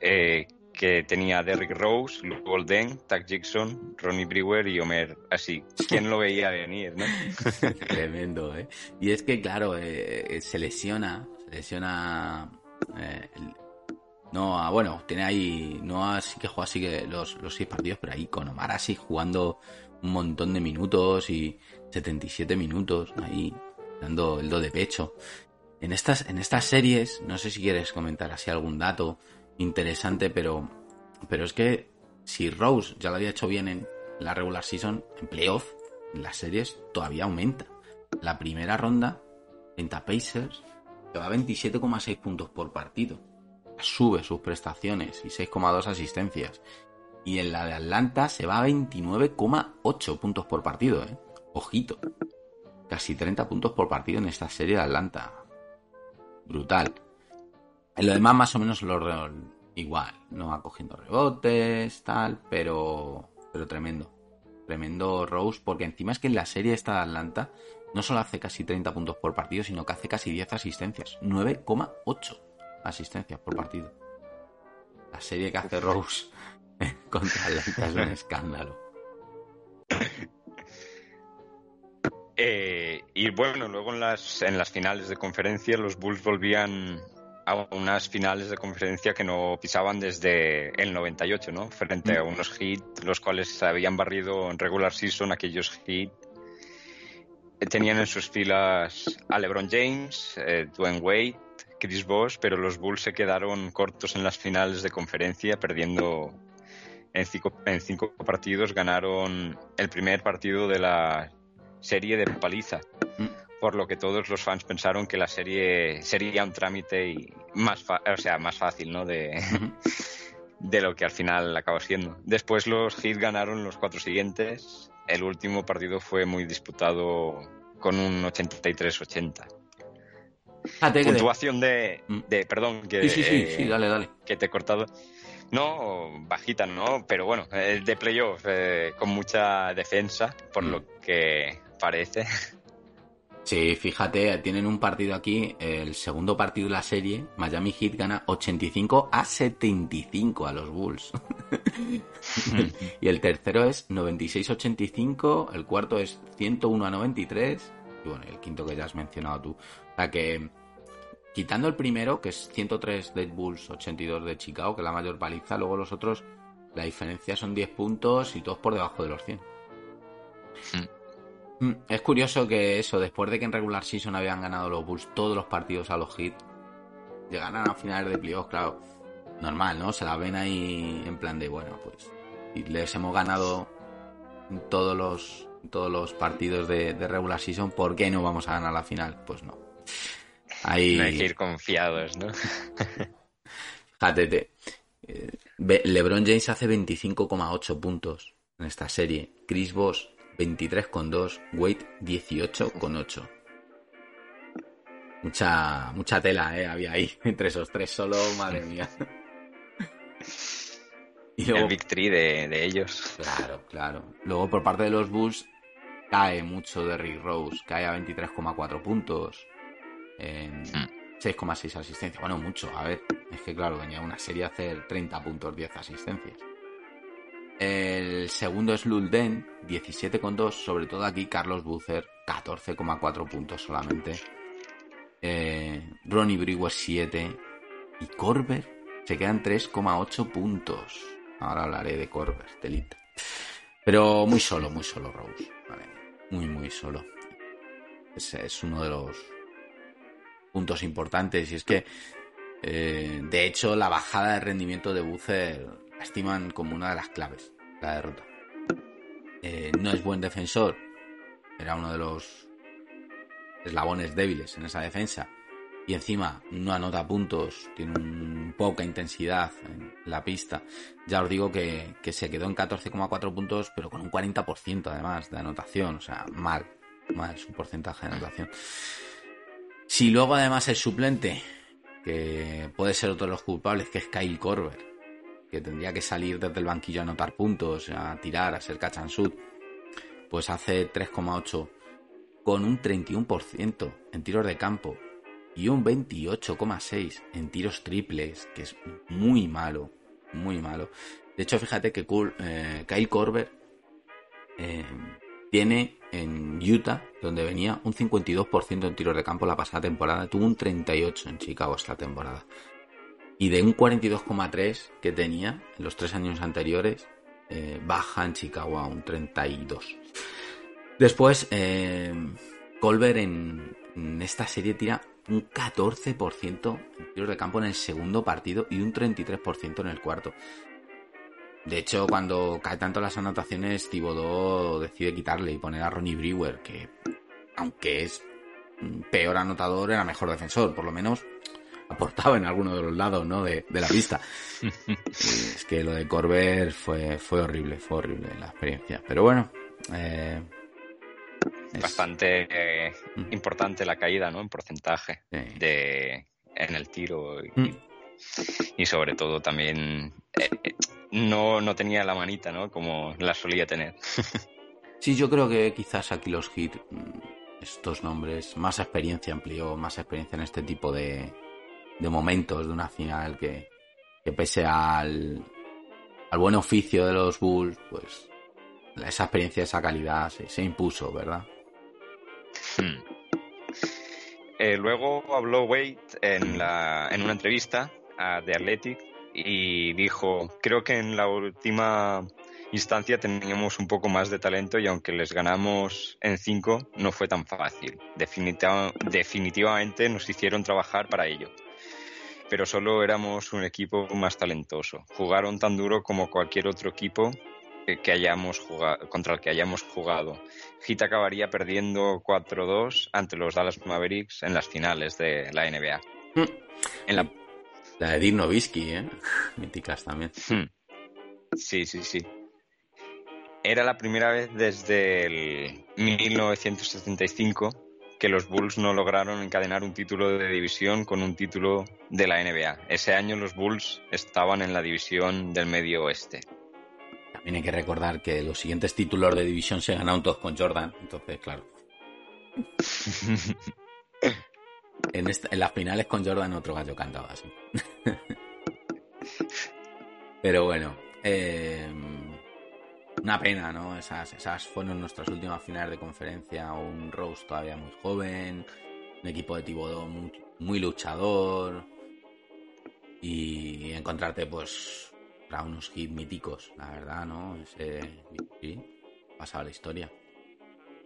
eh, 0.00 0.46
que 0.72 1.02
tenía 1.02 1.42
Derrick 1.42 1.72
Rose, 1.72 2.26
Luke 2.26 2.42
Golden, 2.44 2.98
Tag 3.06 3.26
Jackson, 3.26 3.94
Ronnie 3.98 4.26
Brewer 4.26 4.66
y 4.68 4.78
Homer. 4.80 5.16
Así, 5.30 5.62
¿quién 5.88 6.08
lo 6.08 6.18
veía 6.18 6.50
venir, 6.50 6.94
no? 6.96 7.04
Tremendo, 7.88 8.56
¿eh? 8.56 8.68
Y 9.00 9.10
es 9.10 9.22
que, 9.22 9.40
claro, 9.40 9.76
eh, 9.78 10.40
se 10.42 10.58
lesiona 10.58 11.26
lesiona. 11.50 12.50
Eh, 12.98 13.30
no, 14.32 14.58
ah, 14.58 14.70
bueno, 14.70 15.02
tiene 15.06 15.24
ahí. 15.24 15.80
No 15.82 16.10
así 16.10 16.38
que 16.38 16.48
juega 16.48 16.64
así 16.64 16.80
que 16.80 17.06
los, 17.06 17.40
los 17.42 17.54
seis 17.54 17.68
partidos, 17.68 17.98
pero 18.00 18.12
ahí 18.12 18.26
con 18.26 18.48
Omar 18.48 18.72
así 18.72 18.94
jugando 18.94 19.60
un 20.02 20.10
montón 20.12 20.52
de 20.52 20.60
minutos 20.60 21.30
y 21.30 21.58
77 21.90 22.56
minutos 22.56 23.14
ahí 23.22 23.54
dando 24.00 24.40
el 24.40 24.48
do 24.48 24.60
de 24.60 24.70
pecho. 24.70 25.14
En 25.80 25.92
estas, 25.92 26.28
en 26.28 26.38
estas 26.38 26.64
series, 26.64 27.22
no 27.26 27.38
sé 27.38 27.50
si 27.50 27.60
quieres 27.60 27.92
comentar 27.92 28.30
así 28.32 28.50
algún 28.50 28.78
dato 28.78 29.18
interesante, 29.58 30.30
pero, 30.30 30.68
pero 31.28 31.44
es 31.44 31.52
que 31.52 31.90
si 32.24 32.50
Rose 32.50 32.94
ya 32.98 33.10
lo 33.10 33.16
había 33.16 33.30
hecho 33.30 33.46
bien 33.46 33.68
en 33.68 33.86
la 34.20 34.34
regular 34.34 34.64
season, 34.64 35.04
en 35.20 35.28
playoff, 35.28 35.72
en 36.14 36.22
las 36.22 36.36
series 36.36 36.78
todavía 36.92 37.24
aumenta. 37.24 37.66
La 38.22 38.38
primera 38.38 38.76
ronda, 38.76 39.20
30 39.76 40.04
Pacers, 40.04 40.62
va 41.16 41.26
a 41.26 41.30
27,6 41.30 42.18
puntos 42.18 42.50
por 42.50 42.72
partido. 42.72 43.18
Sube 43.78 44.22
sus 44.22 44.40
prestaciones 44.40 45.22
y 45.24 45.28
6,2 45.28 45.86
asistencias. 45.86 46.60
Y 47.24 47.40
en 47.40 47.52
la 47.52 47.66
de 47.66 47.74
Atlanta 47.74 48.28
se 48.28 48.46
va 48.46 48.58
a 48.58 48.68
29,8 48.68 50.18
puntos 50.18 50.46
por 50.46 50.62
partido, 50.62 51.02
¿eh? 51.02 51.18
Ojito. 51.52 51.98
Casi 52.88 53.14
30 53.14 53.48
puntos 53.48 53.72
por 53.72 53.88
partido 53.88 54.18
en 54.18 54.28
esta 54.28 54.48
serie 54.48 54.76
de 54.76 54.82
Atlanta. 54.82 55.32
Brutal. 56.46 56.94
En 57.96 58.06
lo 58.06 58.12
demás 58.12 58.34
más 58.34 58.54
o 58.54 58.58
menos 58.58 58.82
lo 58.82 59.00
igual. 59.74 60.14
No 60.30 60.48
va 60.48 60.62
cogiendo 60.62 60.96
rebotes, 60.96 62.02
tal, 62.04 62.40
pero, 62.50 63.30
pero 63.52 63.66
tremendo. 63.66 64.12
Tremendo 64.66 65.26
Rose, 65.26 65.60
porque 65.64 65.84
encima 65.84 66.12
es 66.12 66.18
que 66.18 66.26
en 66.26 66.34
la 66.34 66.46
serie 66.46 66.74
esta 66.74 66.94
de 66.94 67.00
Atlanta 67.00 67.50
no 67.96 68.02
solo 68.02 68.20
hace 68.20 68.38
casi 68.38 68.62
30 68.62 68.92
puntos 68.92 69.16
por 69.16 69.34
partido, 69.34 69.64
sino 69.64 69.86
que 69.86 69.94
hace 69.94 70.06
casi 70.06 70.30
10 70.30 70.52
asistencias. 70.52 71.18
9,8 71.22 72.38
asistencias 72.84 73.40
por 73.40 73.56
partido. 73.56 73.90
La 75.10 75.18
serie 75.18 75.50
que 75.50 75.56
hace 75.56 75.80
Rose 75.80 76.26
contra 77.10 77.46
Atlanta 77.46 77.86
es 77.86 77.94
un 77.94 78.00
escándalo. 78.12 78.78
Eh, 82.36 83.00
y 83.14 83.30
bueno, 83.30 83.66
luego 83.66 83.94
en 83.94 84.00
las, 84.00 84.42
en 84.42 84.58
las 84.58 84.70
finales 84.70 85.08
de 85.08 85.16
conferencia 85.16 85.78
los 85.78 85.96
Bulls 85.96 86.22
volvían 86.22 87.00
a 87.46 87.66
unas 87.74 88.10
finales 88.10 88.50
de 88.50 88.58
conferencia 88.58 89.14
que 89.14 89.24
no 89.24 89.58
pisaban 89.58 90.00
desde 90.00 90.70
el 90.82 90.92
98, 90.92 91.50
¿no? 91.50 91.70
Frente 91.70 92.18
a 92.18 92.24
mm. 92.24 92.28
unos 92.28 92.50
Heat, 92.50 93.04
los 93.04 93.20
cuales 93.20 93.62
habían 93.62 93.96
barrido 93.96 94.50
en 94.50 94.58
regular 94.58 94.92
season 94.92 95.32
aquellos 95.32 95.80
Heat 95.86 96.25
tenían 97.58 97.98
en 97.98 98.06
sus 98.06 98.28
filas 98.28 99.18
a 99.28 99.38
LeBron 99.38 99.68
James, 99.70 100.34
eh, 100.36 100.68
Dwayne 100.76 101.00
Wade, 101.00 101.36
Chris 101.80 102.04
Bosh, 102.04 102.36
pero 102.40 102.56
los 102.56 102.78
Bulls 102.78 103.02
se 103.02 103.12
quedaron 103.12 103.70
cortos 103.70 104.16
en 104.16 104.24
las 104.24 104.36
finales 104.36 104.82
de 104.82 104.90
conferencia, 104.90 105.58
perdiendo 105.58 106.34
en 107.12 107.26
cinco, 107.26 107.52
en 107.64 107.80
cinco 107.80 108.12
partidos. 108.12 108.74
Ganaron 108.74 109.58
el 109.76 109.88
primer 109.88 110.22
partido 110.22 110.68
de 110.68 110.78
la 110.78 111.32
serie 111.80 112.16
de 112.16 112.26
paliza, 112.26 112.80
mm. 113.18 113.60
por 113.60 113.74
lo 113.74 113.86
que 113.86 113.96
todos 113.96 114.28
los 114.28 114.42
fans 114.42 114.64
pensaron 114.64 115.06
que 115.06 115.16
la 115.16 115.28
serie 115.28 116.02
sería 116.02 116.44
un 116.44 116.52
trámite 116.52 117.08
y 117.08 117.32
más, 117.54 117.84
o 117.88 118.16
sea, 118.16 118.38
más 118.38 118.58
fácil, 118.58 118.92
¿no? 118.92 119.04
De, 119.04 119.40
de 120.58 120.80
lo 120.80 120.94
que 120.94 121.04
al 121.04 121.10
final 121.10 121.56
acabó 121.56 121.80
siendo. 121.80 122.18
Después 122.24 122.66
los 122.66 122.96
Heat 122.96 123.18
ganaron 123.18 123.64
los 123.64 123.76
cuatro 123.76 124.00
siguientes 124.00 124.90
el 125.08 125.22
último 125.22 125.64
partido 125.64 126.00
fue 126.00 126.24
muy 126.24 126.44
disputado 126.44 127.40
con 127.78 127.98
un 127.98 128.22
83-80. 128.24 129.46
Ah, 130.80 130.92
Puntuación 130.92 131.60
de, 131.60 132.02
mm. 132.08 132.20
de, 132.28 132.46
Perdón, 132.46 132.88
que, 132.88 133.08
sí, 133.08 133.22
sí, 133.22 133.46
sí, 133.56 133.64
dale, 133.64 133.88
dale. 133.88 134.10
que 134.24 134.36
te 134.36 134.46
he 134.46 134.48
cortado. 134.48 134.86
No, 135.52 136.10
bajita, 136.26 136.66
¿no? 136.66 137.06
Pero 137.06 137.24
bueno, 137.24 137.46
el 137.52 137.84
de 137.84 137.96
playoff 137.96 138.42
eh, 138.46 138.92
con 138.98 139.10
mucha 139.10 139.72
defensa, 139.74 140.34
por 140.52 140.64
mm. 140.64 140.70
lo 140.70 141.00
que 141.00 141.60
parece. 141.78 142.26
Sí, 143.46 143.76
fíjate, 143.76 144.38
tienen 144.38 144.66
un 144.66 144.80
partido 144.80 145.14
aquí, 145.14 145.54
el 145.60 145.94
segundo 145.94 146.36
partido 146.36 146.66
de 146.66 146.72
la 146.72 146.82
serie, 146.82 147.28
Miami 147.36 147.70
Heat 147.70 147.94
gana 147.94 148.24
85 148.26 149.08
a 149.12 149.24
75 149.24 150.48
a 150.48 150.52
los 150.52 150.68
Bulls. 150.68 151.12
y 153.00 153.06
el 153.06 153.20
tercero 153.20 153.62
es 153.62 153.88
96-85, 153.88 155.54
el 155.54 155.64
cuarto 155.64 156.00
es 156.00 156.20
101 156.36 156.86
a 156.86 156.90
93, 156.90 157.72
y 158.04 158.08
bueno, 158.08 158.24
el 158.28 158.40
quinto 158.40 158.66
que 158.66 158.74
ya 158.74 158.86
has 158.86 158.96
mencionado 158.96 159.40
tú. 159.40 159.50
O 159.50 159.94
sea 159.94 160.10
que, 160.10 160.50
quitando 161.32 161.68
el 161.68 161.76
primero, 161.76 162.20
que 162.20 162.30
es 162.30 162.48
103 162.52 163.14
de 163.14 163.26
Bulls, 163.26 163.70
82 163.70 164.24
de 164.24 164.36
Chicago, 164.38 164.74
que 164.74 164.82
es 164.82 164.86
la 164.86 164.90
mayor 164.90 165.20
paliza, 165.20 165.56
luego 165.56 165.76
los 165.76 165.92
otros, 165.92 166.24
la 166.74 166.82
diferencia 166.82 167.36
son 167.36 167.54
10 167.54 167.68
puntos 167.68 168.34
y 168.34 168.40
todos 168.40 168.58
por 168.58 168.74
debajo 168.74 169.04
de 169.04 169.08
los 169.08 169.22
100. 169.22 169.40
Mm, 171.60 171.72
es 171.88 172.00
curioso 172.02 172.46
que 172.46 172.78
eso, 172.78 173.00
después 173.00 173.30
de 173.30 173.38
que 173.38 173.44
en 173.46 173.52
regular 173.52 173.84
season 173.84 174.14
habían 174.14 174.40
ganado 174.40 174.68
los 174.68 174.84
Bulls 174.84 175.08
todos 175.14 175.34
los 175.34 175.46
partidos 175.46 175.90
a 175.90 175.96
los 175.96 176.14
Heat, 176.14 176.34
llegaran 177.30 177.68
a 177.68 177.74
finales 177.74 178.10
de 178.10 178.18
playoffs, 178.18 178.50
claro, 178.50 178.80
normal, 179.40 179.78
¿no? 179.78 179.92
Se 179.92 180.04
la 180.04 180.16
ven 180.16 180.34
ahí 180.34 181.02
en 181.06 181.18
plan 181.18 181.38
de, 181.38 181.48
bueno, 181.48 181.80
pues, 181.82 182.10
y 182.54 182.62
les 182.64 182.94
hemos 182.94 183.14
ganado 183.14 183.68
todos 184.68 184.96
los, 184.96 185.48
todos 185.70 185.90
los 185.90 186.12
partidos 186.12 186.68
de, 186.68 186.92
regular 186.92 187.40
season, 187.40 187.70
¿por 187.70 187.96
qué 187.96 188.10
no 188.10 188.22
vamos 188.22 188.48
a 188.48 188.52
ganar 188.52 188.72
la 188.72 188.82
final? 188.82 189.24
Pues 189.26 189.42
no. 189.42 189.58
Hay... 190.62 190.98
hay 191.00 191.16
que 191.16 191.24
ir 191.24 191.34
confiados, 191.34 192.16
¿no? 192.16 192.28
Fíjate, 193.98 194.50
eh, 195.06 195.30
LeBron 195.56 196.24
James 196.26 196.48
hace 196.48 196.68
25,8 196.68 197.80
puntos 197.80 198.34
en 198.58 198.66
esta 198.66 198.88
serie. 198.88 199.32
Chris 199.46 199.72
Bosh 199.72 200.06
23,2. 200.36 201.40
Wade 201.54 201.98
18,8. 202.00 203.28
Mucha, 205.22 205.92
mucha 205.92 206.20
tela, 206.20 206.58
¿eh? 206.58 206.66
Había 206.66 206.92
ahí 206.92 207.10
entre 207.24 207.48
esos 207.48 207.70
tres 207.70 207.90
solo, 207.90 208.16
madre 208.38 208.62
mía. 208.62 208.88
Y 211.36 211.44
luego, 211.44 211.64
el 211.64 211.68
victory 211.68 212.08
de, 212.08 212.48
de, 212.48 212.64
ellos. 212.64 213.16
Claro, 213.16 213.62
claro. 213.68 214.14
Luego 214.24 214.48
por 214.48 214.62
parte 214.62 214.84
de 214.84 214.90
los 214.90 215.10
Bulls 215.10 215.46
cae 216.10 216.42
mucho 216.42 216.86
de 216.86 216.96
Rick 216.96 217.22
Rose, 217.22 217.58
cae 217.66 217.84
a 217.86 217.96
23,4 217.98 218.82
puntos. 218.82 219.46
En 220.18 220.64
6,6 220.64 221.74
hmm. 221.74 221.78
asistencias. 221.78 222.20
Bueno, 222.20 222.38
mucho. 222.38 222.70
A 222.74 222.84
ver, 222.84 223.02
es 223.30 223.40
que 223.42 223.54
claro, 223.54 223.78
venía 223.78 224.00
una 224.00 224.18
serie 224.18 224.44
a 224.44 224.48
hacer 224.48 224.86
30 224.86 225.22
puntos, 225.22 225.54
10 225.54 225.76
asistencias. 225.76 226.38
El 227.58 228.28
segundo 228.28 228.74
es 228.74 228.84
Lulden, 228.84 229.46
17,2. 229.66 230.52
Sobre 230.52 230.86
todo 230.86 231.04
aquí 231.04 231.26
Carlos 231.26 231.64
Bucer, 231.64 232.06
14,4 232.26 233.28
puntos 233.28 233.62
solamente. 233.62 234.20
Eh, 235.22 235.90
Ronnie 236.04 236.36
Brewer 236.36 236.72
7. 236.72 237.36
Y 238.00 238.06
Corber 238.06 239.02
se 239.04 239.16
quedan 239.16 239.42
3,8 239.42 240.30
puntos. 240.30 241.02
Ahora 241.40 241.64
hablaré 241.64 241.96
de 241.96 242.08
Corber, 242.08 242.46
delita. 242.62 242.96
Pero 243.84 244.26
muy 244.26 244.40
solo, 244.40 244.68
muy 244.68 244.82
solo 244.82 245.12
Rose. 245.12 245.50
Muy, 246.30 246.46
muy 246.46 246.70
solo. 246.70 247.04
Ese 248.14 248.46
es 248.46 248.62
uno 248.64 248.82
de 248.82 248.90
los 248.90 249.16
puntos 250.52 250.82
importantes. 250.82 251.52
Y 251.52 251.54
es 251.54 251.64
que, 251.64 251.84
eh, 252.62 253.20
de 253.22 253.46
hecho, 253.46 253.76
la 253.76 253.88
bajada 253.88 254.34
de 254.34 254.40
rendimiento 254.40 254.92
de 254.92 255.02
Bucer 255.02 255.85
la 255.98 256.04
estiman 256.04 256.50
como 256.50 256.74
una 256.74 256.90
de 256.90 256.96
las 256.96 257.08
claves, 257.08 257.52
la 257.80 257.96
derrota. 257.96 258.24
Eh, 259.42 259.72
no 259.80 259.90
es 259.90 260.02
buen 260.02 260.20
defensor. 260.20 260.76
Era 261.58 261.76
uno 261.76 261.92
de 261.92 261.98
los 261.98 262.48
eslabones 263.64 264.14
débiles 264.14 264.56
en 264.56 264.66
esa 264.66 264.80
defensa 264.80 265.28
y 265.86 265.94
encima 265.94 266.42
no 266.50 266.72
anota 266.72 267.06
puntos, 267.06 267.70
tiene 267.76 268.52
poca 268.56 268.82
intensidad 268.82 269.52
en 269.64 269.94
la 270.04 270.24
pista. 270.24 270.62
Ya 271.06 271.22
os 271.22 271.28
digo 271.28 271.50
que, 271.52 271.94
se 272.10 272.28
quedó 272.28 272.46
en 272.46 272.56
14,4 272.56 273.32
puntos, 273.32 273.72
pero 273.74 273.88
con 273.88 274.00
un 274.00 274.10
40% 274.10 274.90
además 274.90 275.30
de 275.30 275.38
anotación, 275.38 275.96
o 275.96 276.00
sea, 276.00 276.26
mal, 276.32 276.66
mal 277.14 277.38
su 277.38 277.52
porcentaje 277.52 278.06
de 278.06 278.12
anotación. 278.12 278.50
Si 279.86 280.10
luego 280.10 280.34
además 280.34 280.66
el 280.68 280.76
suplente, 280.76 281.40
que 282.04 282.68
puede 282.74 282.92
ser 282.92 283.10
otro 283.10 283.26
de 283.26 283.32
los 283.32 283.42
culpables, 283.42 283.88
que 283.88 283.98
es 283.98 284.08
Kyle 284.08 284.38
Korver, 284.40 284.95
que 285.50 285.60
tendría 285.60 285.92
que 285.92 286.00
salir 286.00 286.38
desde 286.38 286.58
el 286.58 286.66
banquillo 286.66 287.00
a 287.00 287.02
anotar 287.02 287.34
puntos, 287.34 287.88
a 287.90 288.16
tirar, 288.20 288.54
a 288.54 288.60
ser 288.60 288.78
shoot, 288.78 289.34
pues 290.28 290.50
hace 290.50 290.92
3,8 290.92 291.68
con 292.42 292.64
un 292.64 292.80
31% 292.80 293.92
en 294.12 294.22
tiros 294.22 294.46
de 294.46 294.56
campo 294.56 294.96
y 295.54 295.68
un 295.68 295.84
28,6 295.84 297.22
en 297.32 297.48
tiros 297.48 297.82
triples, 297.82 298.48
que 298.54 298.62
es 298.62 298.76
muy 299.08 299.48
malo, 299.48 299.90
muy 300.32 300.58
malo. 300.58 300.90
De 301.36 301.42
hecho, 301.42 301.58
fíjate 301.58 301.92
que 301.92 302.06
eh, 302.38 302.84
Kyle 302.86 303.08
Korver 303.08 303.50
eh, 304.58 304.84
tiene 305.50 305.98
en 306.12 306.58
Utah, 306.62 307.04
donde 307.22 307.44
venía 307.44 307.80
un 307.84 307.92
52% 307.92 308.86
en 308.86 308.94
tiros 308.94 309.16
de 309.16 309.24
campo 309.24 309.46
la 309.46 309.56
pasada 309.56 309.80
temporada, 309.80 310.26
tuvo 310.26 310.46
un 310.46 310.56
38 310.56 311.28
en 311.30 311.38
Chicago 311.38 311.76
esta 311.76 311.96
temporada. 311.96 312.44
Y 313.38 313.50
de 313.50 313.62
un 313.62 313.76
42,3 313.76 314.90
que 315.00 315.12
tenía 315.12 315.62
en 315.76 315.84
los 315.84 315.96
tres 315.96 316.14
años 316.14 316.40
anteriores, 316.40 317.06
eh, 317.48 317.80
baja 317.84 318.24
en 318.24 318.32
Chicago 318.32 318.78
a 318.78 318.86
un 318.86 319.02
32. 319.02 319.96
Después, 320.98 321.48
Colbert 322.80 323.18
en, 323.18 323.76
en 323.94 324.22
esta 324.22 324.46
serie 324.46 324.74
tira 324.74 325.02
un 325.28 325.48
14% 325.50 326.78
en 326.98 327.14
tiros 327.14 327.28
de 327.28 327.36
campo 327.36 327.58
en 327.58 327.66
el 327.66 327.74
segundo 327.74 328.24
partido 328.24 328.66
y 328.70 328.80
un 328.80 328.92
33% 328.92 329.80
en 329.80 329.88
el 329.88 330.00
cuarto. 330.00 330.32
De 331.64 331.78
hecho, 331.78 332.06
cuando 332.06 332.60
cae 332.62 332.76
tanto 332.76 333.00
las 333.00 333.18
anotaciones, 333.18 333.90
Thibodeau 333.90 334.78
decide 334.78 335.12
quitarle 335.12 335.52
y 335.52 335.58
poner 335.58 335.82
a 335.82 335.90
Ronnie 335.90 336.14
Brewer, 336.14 336.60
que 336.62 336.88
aunque 337.56 338.04
es 338.04 338.22
peor 339.10 339.36
anotador, 339.36 339.90
era 339.90 340.04
mejor 340.04 340.30
defensor, 340.30 340.74
por 340.74 340.84
lo 340.84 340.92
menos 340.92 341.24
aportaba 341.88 342.36
en 342.36 342.44
alguno 342.44 342.74
de 342.74 342.82
los 342.82 342.96
lados 342.96 343.26
¿no? 343.26 343.42
de, 343.44 343.64
la 343.70 343.88
pista. 343.88 344.20
es 345.08 345.64
que 345.68 345.82
lo 345.82 345.92
de 345.92 346.06
Corber 346.06 346.72
fue, 346.72 347.18
fue 347.18 347.40
horrible, 347.40 347.78
fue 347.78 347.98
horrible 347.98 348.28
la 348.38 348.46
experiencia. 348.46 349.02
Pero 349.06 349.22
bueno, 349.22 349.50
eh, 349.92 350.40
Bastante 351.80 352.46
eh, 352.50 352.92
mm. 353.16 353.32
importante 353.32 353.84
la 353.84 353.96
caída, 353.96 354.30
¿no? 354.30 354.40
En 354.40 354.48
porcentaje 354.48 355.22
de 355.30 356.26
en 356.54 356.74
el 356.74 356.88
tiro 356.88 357.44
y, 357.44 357.52
mm. 357.54 358.86
sobre 358.86 359.14
todo 359.14 359.40
también 359.40 360.12
eh, 360.40 360.48
eh, 360.62 360.74
no, 361.10 361.60
no 361.60 361.74
tenía 361.74 362.02
la 362.04 362.14
manita, 362.14 362.50
¿no? 362.50 362.70
Como 362.70 363.14
la 363.18 363.34
solía 363.34 363.66
tener. 363.66 363.94
sí, 365.00 365.14
yo 365.14 365.28
creo 365.28 365.48
que 365.48 365.72
quizás 365.74 366.12
aquí 366.12 366.30
los 366.30 366.48
hit 366.50 366.74
mm, 366.90 367.20
estos 367.60 368.02
nombres, 368.02 368.56
más 368.56 368.78
experiencia 368.78 369.34
amplió, 369.34 369.76
más 369.76 369.98
experiencia 369.98 370.36
en 370.36 370.42
este 370.42 370.62
tipo 370.62 370.92
de, 370.92 371.32
de 371.98 372.08
momentos 372.08 372.66
de 372.66 372.72
una 372.72 372.88
final 372.88 373.38
que, 373.38 373.68
que 374.24 374.32
pese 374.32 374.64
al, 374.64 375.44
al 376.30 376.38
buen 376.38 376.54
oficio 376.54 377.06
de 377.06 377.12
los 377.12 377.38
Bulls, 377.40 377.78
pues 377.90 378.28
esa 379.04 379.24
experiencia, 379.24 379.62
esa 379.64 379.82
calidad 379.82 380.30
se 380.30 380.62
impuso, 380.62 381.12
¿verdad? 381.12 381.44
Hmm. 382.78 383.16
Eh, 384.58 384.76
luego 384.76 385.22
habló 385.34 385.64
Wade 385.64 385.98
en, 386.22 386.56
la, 386.56 387.08
en 387.10 387.22
una 387.22 387.32
entrevista 387.32 387.92
a 388.16 388.40
The 388.42 388.52
Athletic 388.52 388.98
y 389.34 389.92
dijo, 389.92 390.48
creo 390.62 390.82
que 390.82 390.98
en 390.98 391.14
la 391.14 391.28
última 391.28 392.26
instancia 392.72 393.20
teníamos 393.20 393.78
un 393.78 393.86
poco 393.86 394.08
más 394.08 394.30
de 394.30 394.38
talento 394.38 394.78
y 394.78 394.86
aunque 394.86 395.12
les 395.12 395.32
ganamos 395.32 396.16
en 396.22 396.38
cinco 396.38 396.88
no 396.96 397.12
fue 397.12 397.28
tan 397.28 397.44
fácil. 397.46 397.98
definitivamente 398.16 400.08
nos 400.08 400.28
hicieron 400.28 400.62
trabajar 400.62 401.08
para 401.08 401.26
ello. 401.26 401.50
Pero 402.48 402.64
solo 402.66 403.02
éramos 403.02 403.52
un 403.52 403.64
equipo 403.64 404.06
más 404.14 404.36
talentoso. 404.36 405.04
Jugaron 405.16 405.58
tan 405.58 405.76
duro 405.76 406.02
como 406.02 406.30
cualquier 406.30 406.68
otro 406.68 406.90
equipo 406.90 407.32
que 408.02 408.12
hayamos 408.12 408.58
jugado, 408.58 409.08
contra 409.08 409.34
el 409.34 409.40
que 409.40 409.50
hayamos 409.50 409.82
jugado. 409.82 410.40
Heat 410.80 411.02
acabaría 411.02 411.48
perdiendo 411.48 412.20
4-2 412.20 413.10
ante 413.12 413.36
los 413.36 413.54
Dallas 413.54 413.78
Mavericks 413.86 414.42
en 414.42 414.54
las 414.54 414.66
finales 414.66 415.16
de 415.18 415.52
la 415.52 415.70
NBA. 415.70 416.00
Hmm. 416.34 416.50
En 417.06 417.16
la... 417.16 417.30
la 418.00 418.10
de 418.10 418.18
Dirk 418.18 418.36
Nowitzki, 418.36 418.90
¿eh? 418.90 419.08
Míticas 419.56 420.02
también. 420.04 420.32
Hmm. 420.48 420.64
Sí, 421.56 421.86
sí, 421.86 422.02
sí. 422.02 422.26
Era 423.62 423.84
la 423.84 423.96
primera 423.96 424.32
vez 424.32 424.52
desde 424.54 425.26
el 425.26 425.84
1975 425.96 427.85
que 428.18 428.28
los 428.28 428.48
Bulls 428.48 428.78
no 428.78 428.94
lograron 428.94 429.42
encadenar 429.42 429.84
un 429.84 429.92
título 429.92 430.30
de 430.30 430.48
división 430.48 431.04
con 431.04 431.22
un 431.22 431.34
título 431.34 431.84
de 432.10 432.26
la 432.26 432.42
NBA. 432.42 432.86
Ese 432.88 433.14
año 433.14 433.36
los 433.36 433.54
Bulls 433.54 434.02
estaban 434.10 434.62
en 434.62 434.72
la 434.72 434.82
división 434.82 435.52
del 435.52 435.66
Medio 435.66 436.04
Oeste. 436.04 436.40
Tiene 437.42 437.62
que 437.62 437.70
recordar 437.70 438.22
que 438.22 438.42
los 438.42 438.58
siguientes 438.58 438.94
títulos 438.94 439.34
de 439.34 439.44
división 439.44 439.80
se 439.80 439.94
ganaron 439.94 440.22
todos 440.22 440.38
con 440.38 440.56
Jordan, 440.56 440.94
entonces, 441.00 441.38
claro. 441.38 441.64
en, 445.12 445.30
las 445.52 445.72
finales 445.72 446.06
con 446.06 446.24
Jordan 446.24 446.54
otro 446.54 446.74
gallo 446.74 446.96
cantaba 446.96 447.28
así. 447.28 447.52
Pero 450.42 450.64
bueno, 450.64 450.96
eh, 451.22 451.88
una 453.26 453.40
pena, 453.40 453.72
¿no? 453.72 453.98
Esas, 453.98 454.34
esas 454.34 454.68
fueron 454.68 455.00
nuestras 455.00 455.26
últimas 455.26 455.60
finales 455.60 455.90
de 455.90 455.98
conferencia. 455.98 456.72
Un 456.72 457.10
Rose 457.10 457.44
todavía 457.44 457.76
muy 457.76 457.90
joven, 458.00 458.64
un 459.20 459.28
equipo 459.28 459.56
de 459.56 459.64
Thibodeau 459.64 460.06
muy, 460.06 460.32
muy 460.60 460.78
luchador. 460.78 461.84
Y 463.20 463.90
encontrarte, 463.90 464.46
pues, 464.46 465.12
para 465.50 465.64
unos 465.64 465.90
hits 465.92 466.12
míticos, 466.12 466.72
la 466.78 466.88
verdad, 466.92 467.26
¿no? 467.26 467.56
Ese 467.56 468.22
sí, 468.60 468.80
pasaba 469.36 469.64
la 469.64 469.70
historia. 469.70 470.08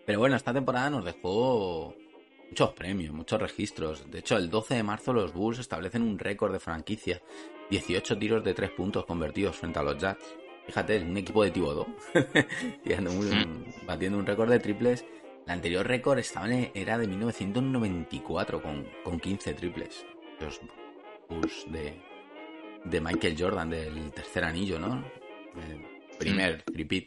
Pero 0.05 0.19
bueno, 0.19 0.37
esta 0.37 0.53
temporada 0.53 0.91
nos 0.91 1.07
dejó 1.07 1.95
muchos 2.51 2.71
premios, 2.75 3.15
muchos 3.15 3.41
registros. 3.41 4.11
De 4.11 4.19
hecho, 4.19 4.37
el 4.37 4.51
12 4.51 4.75
de 4.75 4.83
marzo 4.83 5.15
los 5.15 5.33
Bulls 5.33 5.59
establecen 5.59 6.03
un 6.03 6.19
récord 6.19 6.53
de 6.53 6.61
franquicia. 6.61 7.23
18 7.71 8.19
tiros 8.19 8.45
de 8.45 8.53
3 8.53 8.73
puntos 8.73 9.07
convertidos 9.07 9.57
frente 9.57 9.79
a 9.79 9.83
los 9.83 9.97
Jazz. 9.97 10.19
Fíjate, 10.67 11.01
un 11.01 11.17
equipo 11.17 11.45
de 11.45 11.51
Tibodo. 11.51 11.87
batiendo 13.87 14.19
un 14.19 14.27
récord 14.27 14.51
de 14.51 14.59
triples. 14.59 15.05
El 15.47 15.53
anterior 15.53 15.87
récord 15.87 16.19
estaba 16.19 16.49
era 16.53 16.99
de 16.99 17.09
1994 17.09 18.63
con, 18.63 18.87
con 19.03 19.19
15 19.19 19.55
triples. 19.55 20.05
Los 20.41 20.61
Bulls 21.29 21.67
de, 21.71 22.01
de 22.85 23.01
Michael 23.01 23.37
Jordan, 23.39 23.71
del 23.71 24.13
tercer 24.13 24.45
anillo, 24.45 24.79
¿no? 24.79 25.05
El 25.57 26.17
primer 26.19 26.65
repeat. 26.73 27.05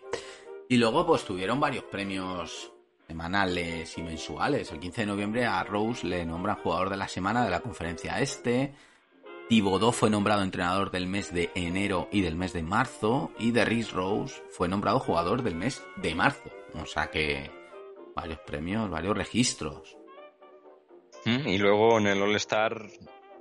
Y 0.70 0.78
luego, 0.78 1.06
pues 1.06 1.24
tuvieron 1.24 1.60
varios 1.60 1.84
premios 1.86 2.74
semanales 3.08 3.98
y 3.98 4.04
mensuales. 4.04 4.72
El 4.72 4.80
15 4.80 5.02
de 5.02 5.08
noviembre 5.08 5.46
a 5.46 5.64
Rose 5.64 6.08
le 6.08 6.26
nombran 6.26 6.58
jugador 6.58 6.90
de 6.90 6.98
la 6.98 7.08
semana 7.08 7.44
de 7.44 7.52
la 7.52 7.60
conferencia 7.60 8.20
este. 8.20 8.74
Thibodeau 9.50 9.92
fue 9.92 10.10
nombrado 10.10 10.42
entrenador 10.44 10.92
del 10.92 11.08
mes 11.08 11.34
de 11.34 11.52
enero 11.56 12.08
y 12.12 12.22
del 12.22 12.36
mes 12.36 12.54
de 12.54 12.64
marzo. 12.64 13.32
Y 13.38 13.52
Derrick 13.52 13.92
Rose 13.92 14.42
fue 14.50 14.68
nombrado 14.68 15.00
jugador 15.00 15.44
del 15.44 15.56
mes 15.56 15.84
de 15.98 16.16
marzo. 16.16 16.50
O 16.74 16.86
sea 16.86 17.08
que 17.12 17.52
varios 18.16 18.40
premios, 18.40 18.90
varios 18.90 19.18
registros. 19.18 19.98
Mm, 21.26 21.48
Y 21.48 21.58
luego 21.58 21.98
en 22.00 22.08
el 22.08 22.22
All-Star 22.22 22.86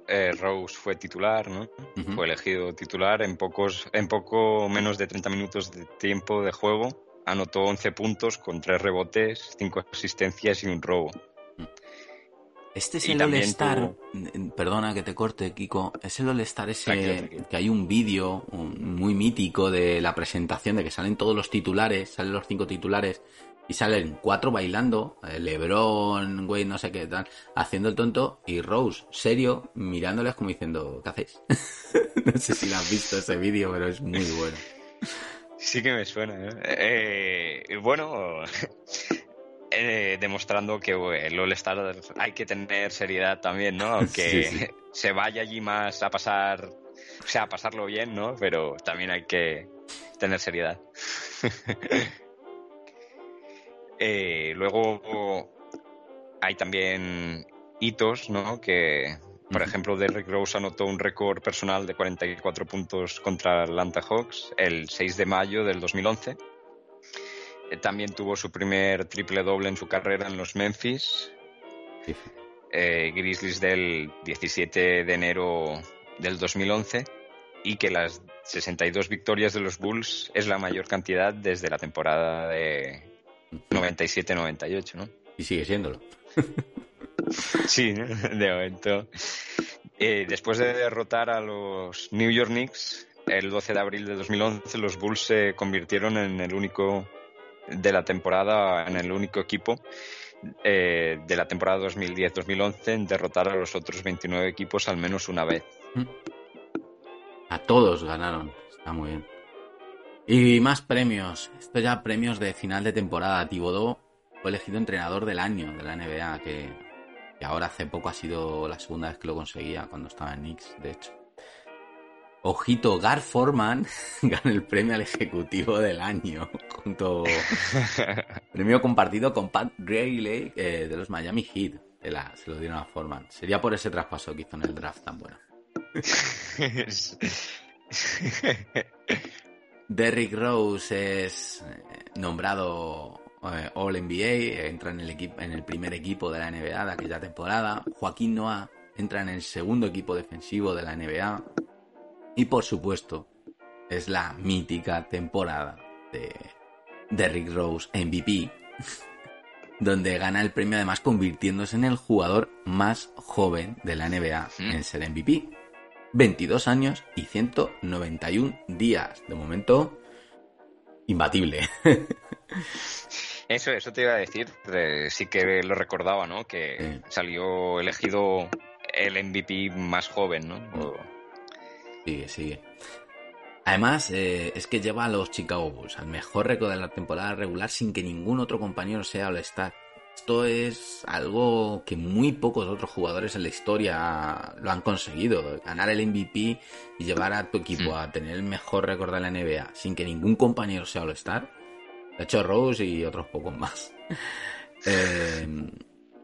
eh, 0.09 0.33
Rose 0.33 0.75
fue 0.77 0.97
titular, 0.97 1.49
¿no? 1.49 1.69
Fue 2.15 2.27
elegido 2.27 2.75
titular 2.75 3.23
en 3.23 3.37
pocos, 3.37 3.89
en 3.93 4.09
poco 4.09 4.69
menos 4.69 4.99
de 4.99 5.07
30 5.07 5.31
minutos 5.31 5.71
de 5.71 5.85
tiempo 5.99 6.43
de 6.43 6.53
juego. 6.53 6.89
Anotó 7.25 7.61
11 7.63 7.93
puntos 7.93 8.39
con 8.39 8.61
3 8.61 8.83
rebotes, 8.83 9.55
5 9.59 9.85
asistencias 9.93 10.65
y 10.65 10.67
un 10.67 10.83
robo. 10.83 11.11
Este 12.75 12.99
es 12.99 13.09
Y 13.09 13.13
el 13.13 13.19
también 13.19 13.43
All-Star. 13.43 13.79
tuvo- 14.13 14.55
Perdona 14.57 14.95
que 14.95 15.03
te 15.03 15.15
corte, 15.15 15.53
Kiko. 15.53 15.93
Es 16.03 16.19
el 16.21 16.29
All-Star 16.31 16.71
ese 16.71 16.85
Tranquilo, 16.87 17.17
tranquilo. 17.17 17.45
que 17.51 17.57
hay 17.57 17.69
un 17.69 17.87
vídeo 17.87 18.45
muy 18.53 19.15
mítico 19.15 19.71
de 19.71 20.01
la 20.01 20.15
presentación 20.15 20.77
de 20.77 20.85
que 20.85 20.91
salen 20.91 21.17
todos 21.17 21.37
los 21.37 21.51
titulares, 21.51 22.11
salen 22.11 22.33
los 22.33 22.47
cinco 22.47 22.67
titulares 22.67 23.21
y 23.69 23.75
salen 23.75 24.19
cuatro 24.23 24.51
bailando, 24.51 25.19
eh, 25.29 25.39
LeBron, 25.39 26.47
güey, 26.47 26.65
no 26.65 26.79
sé 26.79 26.91
qué 26.91 27.07
tal, 27.07 27.29
haciendo 27.55 27.89
el 27.91 27.95
tonto 27.95 28.41
y 28.47 28.61
Rose, 28.61 29.05
serio, 29.11 29.71
mirándoles 29.75 30.35
como 30.35 30.49
diciendo, 30.49 31.01
¿qué 31.05 31.11
hacéis? 31.11 31.41
no 32.25 32.39
sé 32.41 32.55
si 32.55 32.69
lo 32.69 32.77
has 32.77 32.91
visto 32.91 33.19
ese 33.19 33.37
vídeo, 33.37 33.71
pero 33.73 33.87
es 33.89 34.01
muy 34.01 34.25
bueno. 34.39 34.57
Sí 35.59 35.81
que 35.81 35.93
me 35.93 36.05
suena. 36.05 36.35
¿eh? 36.65 37.63
Eh, 37.71 37.77
bueno, 37.77 38.41
eh, 39.75 40.19
demostrando 40.21 40.79
que 40.79 40.95
bueno, 40.95 41.27
el 41.27 41.39
All-Star 41.39 41.97
hay 42.19 42.33
que 42.33 42.47
tener 42.47 42.91
seriedad 42.93 43.41
también, 43.41 43.77
¿no? 43.77 43.87
Aunque 43.87 44.45
Sí, 44.51 44.59
sí. 44.59 44.67
se 44.93 45.13
vaya 45.13 45.43
allí 45.43 45.61
más 45.61 46.03
a 46.03 46.11
pasar, 46.11 46.65
o 46.65 47.27
sea, 47.27 47.45
a 47.45 47.49
pasarlo 47.49 47.87
bien, 47.87 48.15
¿no? 48.15 48.37
Pero 48.39 48.77
también 48.85 49.11
hay 49.11 49.25
que 49.25 49.69
tener 50.19 50.39
seriedad. 50.39 50.81
Eh, 54.05 54.53
luego 54.57 55.49
hay 56.41 56.57
también 56.57 57.47
hitos, 57.79 58.31
¿no? 58.31 58.61
Que, 58.61 59.17
por 59.49 59.63
ejemplo, 59.63 59.97
Derrick 59.97 60.27
Rose 60.27 60.59
anotó 60.59 60.87
un 60.87 60.99
récord 60.99 61.41
personal 61.41 61.87
de 61.87 61.95
44 61.95 62.67
puntos 62.67 63.21
contra 63.21 63.63
Atlanta 63.63 64.01
Hawks 64.01 64.53
el 64.57 64.89
6 64.89 65.17
de 65.19 65.27
mayo 65.27 65.63
del 65.63 65.79
2011. 65.79 66.37
Eh, 67.73 67.79
También 67.79 68.13
tuvo 68.13 68.37
su 68.37 68.51
primer 68.51 69.07
triple 69.07 69.43
doble 69.43 69.69
en 69.71 69.77
su 69.79 69.89
carrera 69.89 70.27
en 70.29 70.37
los 70.37 70.55
Memphis 70.57 71.33
Sí. 72.05 72.15
eh, 72.71 73.13
Grizzlies 73.15 73.61
del 73.61 74.11
17 74.25 75.05
de 75.05 75.15
enero 75.15 75.81
del 76.19 76.39
2011 76.39 77.05
y 77.65 77.77
que 77.77 77.91
las 77.91 78.21
62 78.45 79.09
victorias 79.09 79.53
de 79.55 79.61
los 79.61 79.79
Bulls 79.79 80.31
es 80.35 80.47
la 80.49 80.59
mayor 80.59 80.87
cantidad 80.87 81.33
desde 81.33 81.71
la 81.71 81.79
temporada 81.79 82.49
de 82.49 83.03
97-98, 83.71 84.95
¿no? 84.95 85.09
Y 85.39 85.45
sigue 85.45 85.65
siéndolo. 85.65 86.01
Sí, 87.67 87.93
de 87.93 88.51
momento. 88.51 89.07
Eh, 89.99 90.27
después 90.29 90.59
de 90.59 90.75
derrotar 90.75 91.31
a 91.31 91.41
los 91.41 92.13
New 92.13 92.31
York 92.31 92.51
Knicks 92.51 93.07
el 93.27 93.49
12 93.49 93.73
de 93.75 93.79
abril 93.81 94.05
de 94.07 94.17
2011, 94.17 94.77
los 94.79 94.99
Bulls 94.99 95.21
se 95.21 95.55
convirtieron 95.55 96.19
en 96.19 96.41
el 96.41 96.53
único 96.53 97.07
de 97.69 97.93
la 97.93 98.05
temporada, 98.05 98.87
en 98.87 98.97
el 98.97 99.13
único 99.13 99.41
equipo 99.41 99.81
eh, 100.65 101.21
de 101.27 101.37
la 101.37 101.47
temporada 101.47 101.87
2010-2011 101.89 102.89
en 102.89 103.07
derrotar 103.07 103.49
a 103.49 103.55
los 103.55 103.75
otros 103.77 104.03
29 104.03 104.49
equipos 104.49 104.89
al 104.89 104.97
menos 104.97 105.29
una 105.29 105.45
vez. 105.45 105.65
A 107.49 107.59
todos 107.59 108.03
ganaron. 108.05 108.53
Está 108.71 108.93
muy 108.93 109.11
bien. 109.11 109.27
Y 110.27 110.61
más 110.61 110.83
premios. 110.83 111.51
Esto 111.59 111.79
ya 111.79 112.03
premios 112.03 112.39
de 112.41 112.55
final 112.55 112.83
de 112.85 112.93
temporada. 112.93 113.49
Thibodeau 113.49 113.99
fue 114.41 114.51
elegido 114.51 114.79
entrenador 114.79 115.25
del 115.25 115.39
año 115.39 115.73
de 115.73 115.83
la 115.83 115.97
NBA, 115.97 116.41
que, 116.41 116.73
que 117.39 117.45
ahora 117.45 117.67
hace 117.67 117.87
poco 117.87 118.09
ha 118.09 118.15
sido 118.15 118.67
la 118.67 118.79
segunda 118.79 119.09
vez 119.09 119.19
que 119.19 119.29
lo 119.29 119.35
conseguía, 119.35 119.87
cuando 119.89 120.09
estaba 120.09 120.35
en 120.35 120.41
Knicks, 120.41 120.77
de 120.83 120.91
hecho. 120.91 121.22
Ojito, 122.45 122.99
Gar 122.99 123.21
Forman 123.21 123.87
gana 124.23 124.51
el 124.51 124.65
premio 124.65 124.95
al 124.95 125.03
ejecutivo 125.03 125.79
del 125.79 126.01
año, 126.01 126.51
junto 126.83 127.23
premio 128.53 128.83
compartido 128.83 129.33
con 129.33 129.49
Pat 129.49 129.73
Riley 129.79 130.53
eh, 130.57 130.87
de 130.89 130.97
los 130.97 131.09
Miami 131.11 131.43
Heat. 131.45 131.75
Se, 132.03 132.11
la- 132.11 132.35
se 132.37 132.51
lo 132.51 132.59
dieron 132.59 132.79
a 132.79 132.85
Forman. 132.85 133.27
Sería 133.31 133.61
por 133.61 133.73
ese 133.75 133.91
traspaso 133.91 134.35
que 134.35 134.43
hizo 134.43 134.57
en 134.57 134.63
el 134.63 134.75
draft 134.75 135.05
tan 135.05 135.19
bueno. 135.19 135.37
Derrick 139.89 140.33
Rose 140.33 141.27
es 141.27 141.63
eh, 141.63 142.05
nombrado 142.17 143.21
eh, 143.45 143.71
All 143.75 144.03
NBA, 144.03 144.67
entra 144.67 144.91
en 144.91 145.01
el, 145.01 145.11
equipo, 145.11 145.41
en 145.41 145.53
el 145.53 145.65
primer 145.65 145.93
equipo 145.95 146.31
de 146.33 146.39
la 146.41 146.51
NBA 146.51 146.85
de 146.87 146.93
aquella 146.93 147.21
temporada. 147.21 147.85
Joaquín 147.95 148.35
Noah 148.35 148.69
entra 148.97 149.23
en 149.23 149.29
el 149.29 149.43
segundo 149.43 149.87
equipo 149.87 150.15
defensivo 150.15 150.75
de 150.75 150.83
la 150.83 150.97
NBA. 150.97 151.45
Y 152.37 152.47
por 152.47 152.65
supuesto, 152.65 153.29
es 153.91 154.09
la 154.09 154.33
mítica 154.35 155.09
temporada 155.09 155.77
de 156.13 156.35
Derrick 157.11 157.53
Rose 157.53 157.89
MVP, 157.95 158.51
donde 159.81 160.19
gana 160.19 160.41
el 160.41 160.53
premio 160.53 160.77
además 160.77 161.01
convirtiéndose 161.01 161.77
en 161.77 161.85
el 161.85 161.97
jugador 161.97 162.51
más 162.65 163.13
joven 163.17 163.77
de 163.85 163.97
la 163.97 164.09
NBA 164.09 164.49
en 164.59 164.85
ser 164.85 165.09
MVP. 165.11 165.49
22 166.15 166.69
años 166.69 167.05
y 167.17 167.23
191 167.23 168.59
días. 168.69 169.23
De 169.29 169.35
momento, 169.35 169.99
imbatible. 171.07 171.69
Eso, 173.49 173.73
eso 173.73 173.93
te 173.93 174.03
iba 174.03 174.13
a 174.13 174.17
decir, 174.19 174.47
sí 175.11 175.27
que 175.27 175.63
lo 175.63 175.75
recordaba, 175.75 176.27
¿no? 176.27 176.45
Que 176.47 176.77
Sí. 176.79 177.01
salió 177.09 177.81
elegido 177.81 178.49
el 178.95 179.17
MVP 179.23 179.71
más 179.75 180.09
joven, 180.09 180.49
¿no? 180.49 180.57
O- 180.81 180.97
sigue, 182.05 182.29
sigue. 182.29 182.61
Además, 183.65 184.11
eh, 184.11 184.53
es 184.57 184.67
que 184.67 184.81
lleva 184.81 185.05
a 185.05 185.09
los 185.09 185.31
Chicago 185.31 185.71
Bulls 185.71 185.99
al 185.99 186.09
mejor 186.09 186.49
récord 186.49 186.71
de 186.71 186.77
la 186.77 186.89
temporada 186.89 187.35
regular 187.35 187.71
sin 187.71 187.93
que 187.93 188.03
ningún 188.03 188.41
otro 188.41 188.59
compañero 188.59 189.05
sea 189.05 189.29
All-Star. 189.29 189.73
Esto 190.17 190.45
es 190.45 191.05
algo 191.07 191.85
que 191.87 191.97
muy 191.97 192.33
pocos 192.33 192.67
otros 192.67 192.91
jugadores 192.91 193.35
en 193.35 193.45
la 193.45 193.49
historia 193.49 194.55
lo 194.61 194.71
han 194.71 194.83
conseguido. 194.83 195.61
Ganar 195.65 195.89
el 195.89 196.07
MVP 196.07 196.61
y 196.99 197.05
llevar 197.05 197.33
a 197.33 197.51
tu 197.51 197.59
equipo 197.59 197.93
Hmm. 197.93 197.95
a 197.95 198.13
tener 198.13 198.35
el 198.37 198.43
mejor 198.43 198.87
récord 198.87 199.15
de 199.15 199.21
la 199.21 199.31
NBA 199.31 199.71
sin 199.75 199.95
que 199.95 200.05
ningún 200.05 200.37
compañero 200.37 200.85
sea 200.85 201.03
All-Star. 201.03 201.51
Ha 202.19 202.23
hecho 202.25 202.43
Rose 202.43 202.85
y 202.85 203.05
otros 203.05 203.27
pocos 203.29 203.57
más. 203.57 203.93
Eh, 204.85 205.47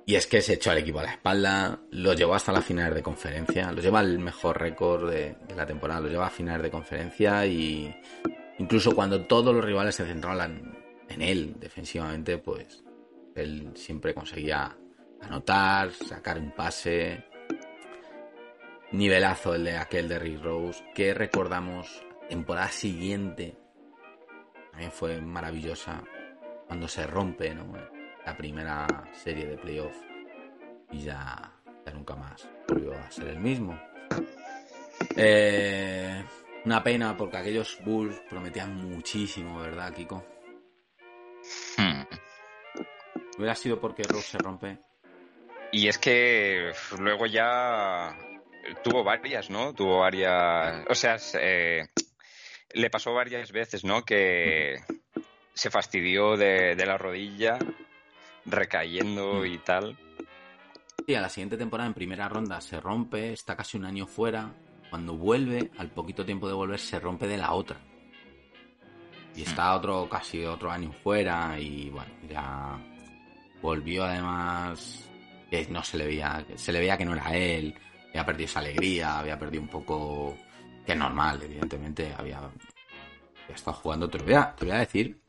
y 0.08 0.16
es 0.16 0.26
que 0.26 0.40
se 0.40 0.54
echó 0.54 0.70
al 0.70 0.78
equipo 0.78 1.00
a 1.00 1.02
la 1.02 1.10
espalda, 1.10 1.80
lo 1.90 2.14
llevó 2.14 2.34
hasta 2.34 2.50
la 2.50 2.62
final 2.62 2.94
de 2.94 3.02
conferencia, 3.02 3.70
lo 3.72 3.82
lleva 3.82 3.98
al 3.98 4.18
mejor 4.18 4.58
récord 4.58 5.10
de, 5.10 5.36
la 5.54 5.66
temporada, 5.66 6.00
lo 6.00 6.08
lleva 6.08 6.28
a 6.28 6.30
final 6.30 6.62
de 6.62 6.70
conferencia 6.70 7.44
y 7.44 7.94
incluso 8.56 8.94
cuando 8.94 9.26
todos 9.26 9.54
los 9.54 9.62
rivales 9.62 9.96
se 9.96 10.06
centraban 10.06 10.78
en 11.10 11.20
él 11.20 11.56
defensivamente, 11.60 12.38
pues 12.38 12.82
él 13.34 13.72
siempre 13.74 14.14
conseguía 14.14 14.74
anotar, 15.20 15.92
sacar 15.92 16.38
un 16.38 16.52
pase. 16.52 17.26
Nivelazo 18.92 19.56
el 19.56 19.64
de 19.64 19.76
aquel 19.76 20.08
de 20.08 20.18
Rick 20.18 20.42
Rose, 20.42 20.82
que 20.94 21.12
recordamos 21.12 22.02
temporada 22.30 22.68
siguiente. 22.68 23.58
También 24.70 24.90
fue 24.90 25.20
maravillosa 25.20 26.02
cuando 26.66 26.88
se 26.88 27.06
rompe, 27.06 27.54
¿no? 27.54 27.97
La 28.28 28.36
primera 28.36 28.86
serie 29.14 29.46
de 29.46 29.56
playoff. 29.56 29.96
Y 30.90 30.98
ya, 31.00 31.50
ya 31.86 31.92
nunca 31.94 32.14
más 32.14 32.46
volvió 32.68 32.92
a 32.92 33.10
ser 33.10 33.28
el 33.28 33.40
mismo. 33.40 33.80
Eh, 35.16 36.22
una 36.66 36.82
pena 36.82 37.16
porque 37.16 37.38
aquellos 37.38 37.78
Bulls 37.82 38.20
prometían 38.28 38.74
muchísimo, 38.76 39.60
¿verdad, 39.60 39.94
Kiko? 39.94 40.22
Hmm. 41.78 42.02
Hubiera 43.38 43.54
sido 43.54 43.80
porque 43.80 44.02
Rose 44.02 44.32
se 44.32 44.38
rompe. 44.38 44.78
Y 45.72 45.88
es 45.88 45.96
que 45.96 46.70
luego 46.98 47.24
ya 47.24 48.14
tuvo 48.84 49.04
varias, 49.04 49.48
¿no? 49.48 49.72
Tuvo 49.72 50.00
varias. 50.00 50.84
O 50.90 50.94
sea, 50.94 51.18
se- 51.18 51.88
le 52.74 52.90
pasó 52.90 53.14
varias 53.14 53.50
veces, 53.52 53.84
¿no? 53.84 54.04
Que 54.04 54.76
se 55.54 55.70
fastidió 55.70 56.36
de, 56.36 56.76
de 56.76 56.86
la 56.86 56.98
rodilla, 56.98 57.58
recayendo 58.50 59.44
y 59.44 59.58
tal. 59.58 59.96
Sí, 61.06 61.14
a 61.14 61.20
la 61.20 61.28
siguiente 61.28 61.56
temporada 61.56 61.88
en 61.88 61.94
primera 61.94 62.28
ronda 62.28 62.60
se 62.60 62.80
rompe, 62.80 63.32
está 63.32 63.56
casi 63.56 63.76
un 63.76 63.84
año 63.84 64.06
fuera. 64.06 64.52
cuando 64.90 65.14
vuelve, 65.14 65.70
al 65.76 65.90
poquito 65.90 66.24
tiempo 66.24 66.48
de 66.48 66.54
volver, 66.54 66.78
se 66.78 66.98
rompe 66.98 67.26
de 67.26 67.36
la 67.36 67.52
otra. 67.52 67.78
Y 69.36 69.42
está 69.42 69.76
otro, 69.76 70.08
casi 70.08 70.44
otro 70.44 70.70
año 70.70 70.90
fuera 70.92 71.58
y 71.60 71.90
bueno, 71.90 72.10
ya 72.28 72.78
volvió 73.60 74.04
además 74.04 75.08
que 75.50 75.66
no 75.70 75.82
se 75.82 75.98
le 75.98 76.06
veía, 76.06 76.44
se 76.56 76.72
le 76.72 76.80
veía 76.80 76.96
que 76.96 77.04
no 77.04 77.14
era 77.14 77.34
él, 77.34 77.74
había 78.10 78.24
perdido 78.26 78.44
esa 78.46 78.60
alegría, 78.60 79.18
había 79.18 79.38
perdido 79.38 79.62
un 79.62 79.68
poco, 79.68 80.36
que 80.84 80.92
es 80.92 80.98
normal, 80.98 81.40
evidentemente, 81.42 82.12
había, 82.16 82.38
había 82.38 83.54
estado 83.54 83.76
jugando, 83.76 84.08
te 84.08 84.18
lo 84.18 84.24
voy 84.24 84.34
a, 84.34 84.54
te 84.54 84.64
voy 84.64 84.74
a 84.74 84.78
decir, 84.78 85.20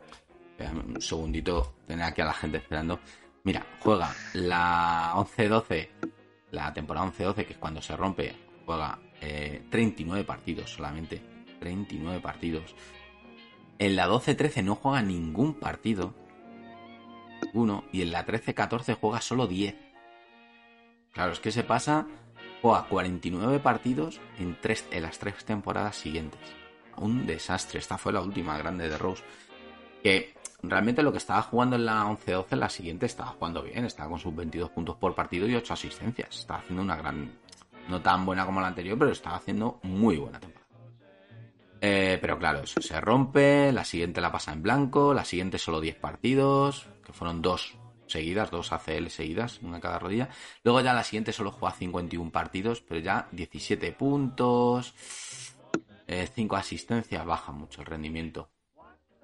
un 0.67 1.01
segundito, 1.01 1.75
tener 1.87 2.05
aquí 2.05 2.21
a 2.21 2.25
la 2.25 2.33
gente 2.33 2.57
esperando. 2.57 2.99
Mira, 3.43 3.65
juega 3.79 4.13
la 4.33 5.13
11-12, 5.15 5.89
la 6.51 6.73
temporada 6.73 7.11
11-12, 7.11 7.45
que 7.45 7.53
es 7.53 7.59
cuando 7.59 7.81
se 7.81 7.95
rompe, 7.95 8.35
juega 8.65 8.99
eh, 9.21 9.63
39 9.69 10.23
partidos 10.23 10.71
solamente. 10.71 11.21
39 11.59 12.21
partidos. 12.21 12.75
En 13.77 13.95
la 13.95 14.07
12-13 14.07 14.63
no 14.63 14.75
juega 14.75 15.01
ningún 15.01 15.53
partido. 15.53 16.13
Uno. 17.53 17.85
Y 17.91 18.01
en 18.01 18.11
la 18.11 18.25
13-14 18.25 18.97
juega 18.99 19.21
solo 19.21 19.47
10. 19.47 19.75
Claro, 21.13 21.31
es 21.31 21.39
que 21.39 21.51
se 21.51 21.63
pasa. 21.63 22.07
Juega 22.61 22.87
49 22.87 23.59
partidos 23.59 24.19
en, 24.37 24.59
tres, 24.59 24.85
en 24.91 25.03
las 25.03 25.17
tres 25.17 25.45
temporadas 25.45 25.95
siguientes. 25.95 26.39
Un 26.97 27.25
desastre. 27.25 27.79
Esta 27.79 27.97
fue 27.97 28.13
la 28.13 28.21
última 28.21 28.57
grande 28.57 28.89
de 28.89 28.97
Rose. 28.97 29.23
Que 30.03 30.33
realmente 30.61 31.03
lo 31.03 31.11
que 31.11 31.17
estaba 31.17 31.41
jugando 31.41 31.75
en 31.75 31.85
la 31.85 32.05
11-12, 32.05 32.45
en 32.51 32.59
la 32.59 32.69
siguiente 32.69 33.05
estaba 33.05 33.29
jugando 33.31 33.63
bien. 33.63 33.85
Estaba 33.85 34.09
con 34.09 34.19
sus 34.19 34.35
22 34.35 34.69
puntos 34.71 34.95
por 34.97 35.15
partido 35.15 35.47
y 35.47 35.55
8 35.55 35.73
asistencias. 35.73 36.39
Estaba 36.39 36.59
haciendo 36.59 36.83
una 36.83 36.95
gran. 36.95 37.31
No 37.87 38.01
tan 38.01 38.25
buena 38.25 38.45
como 38.45 38.61
la 38.61 38.67
anterior, 38.67 38.97
pero 38.97 39.11
estaba 39.11 39.37
haciendo 39.37 39.79
muy 39.83 40.17
buena 40.17 40.39
temporada. 40.39 40.67
Eh, 41.81 42.17
pero 42.19 42.37
claro, 42.37 42.59
eso 42.59 42.81
se 42.81 42.99
rompe, 42.99 43.71
la 43.71 43.85
siguiente 43.85 44.19
la 44.21 44.31
pasa 44.31 44.51
en 44.51 44.61
blanco, 44.61 45.13
la 45.13 45.23
siguiente 45.23 45.57
solo 45.57 45.79
10 45.79 45.95
partidos, 45.95 46.87
que 47.05 47.13
fueron 47.13 47.41
dos 47.41 47.77
seguidas, 48.05 48.51
dos 48.51 48.73
ACL 48.73 49.07
seguidas, 49.07 49.59
una 49.61 49.79
cada 49.79 49.99
rodilla. 49.99 50.29
Luego 50.63 50.81
ya 50.81 50.93
la 50.93 51.03
siguiente 51.03 51.31
solo 51.31 51.51
juega 51.51 51.75
51 51.75 52.31
partidos, 52.31 52.81
pero 52.81 52.99
ya 52.99 53.27
17 53.31 53.91
puntos, 53.93 54.93
5 56.07 56.55
eh, 56.55 56.59
asistencias, 56.59 57.25
baja 57.25 57.51
mucho 57.51 57.81
el 57.81 57.87
rendimiento. 57.87 58.49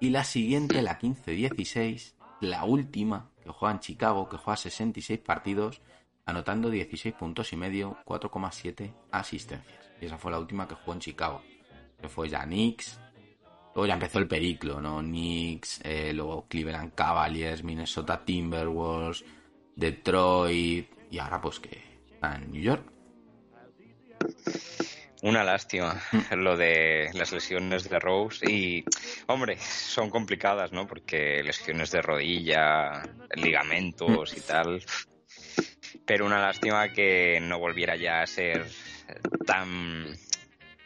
Y 0.00 0.10
la 0.10 0.24
siguiente, 0.24 0.82
la 0.82 0.98
15-16, 0.98 2.14
la 2.40 2.64
última, 2.64 3.30
que 3.42 3.50
juega 3.50 3.74
en 3.74 3.80
Chicago, 3.80 4.28
que 4.28 4.36
juega 4.36 4.56
66 4.56 5.20
partidos, 5.20 5.80
anotando 6.24 6.70
16 6.70 7.14
puntos 7.14 7.52
y 7.52 7.56
medio, 7.56 7.96
4,7 8.04 8.92
asistencias. 9.10 9.90
Y 10.00 10.06
esa 10.06 10.18
fue 10.18 10.30
la 10.30 10.38
última 10.38 10.68
que 10.68 10.74
jugó 10.74 10.92
en 10.92 11.00
Chicago 11.00 11.42
que 12.00 12.08
fue 12.08 12.28
ya 12.28 12.44
Knicks. 12.44 12.98
Luego 13.74 13.86
ya 13.86 13.94
empezó 13.94 14.18
el 14.18 14.28
periclo, 14.28 14.80
¿no? 14.80 15.00
Knicks, 15.00 15.80
eh, 15.84 16.12
luego 16.14 16.46
Cleveland 16.48 16.94
Cavaliers, 16.94 17.62
Minnesota 17.62 18.24
Timberwolves, 18.24 19.24
Detroit 19.74 20.88
y 21.10 21.18
ahora 21.18 21.40
pues 21.40 21.60
que 21.60 21.82
está 22.10 22.36
en 22.36 22.52
New 22.52 22.62
York. 22.62 22.90
Una 25.26 25.42
lástima 25.42 26.00
mm. 26.12 26.34
lo 26.36 26.56
de 26.56 27.10
las 27.12 27.32
lesiones 27.32 27.88
de 27.88 27.98
Rose 27.98 28.48
y, 28.48 28.84
hombre, 29.26 29.58
son 29.58 30.08
complicadas, 30.08 30.70
¿no? 30.70 30.86
Porque 30.86 31.42
lesiones 31.42 31.90
de 31.90 32.00
rodilla, 32.00 33.02
ligamentos 33.34 34.36
y 34.36 34.40
tal. 34.40 34.84
Pero 36.06 36.26
una 36.26 36.38
lástima 36.38 36.90
que 36.90 37.40
no 37.42 37.58
volviera 37.58 37.96
ya 37.96 38.22
a 38.22 38.26
ser 38.28 38.70
tan 39.44 40.16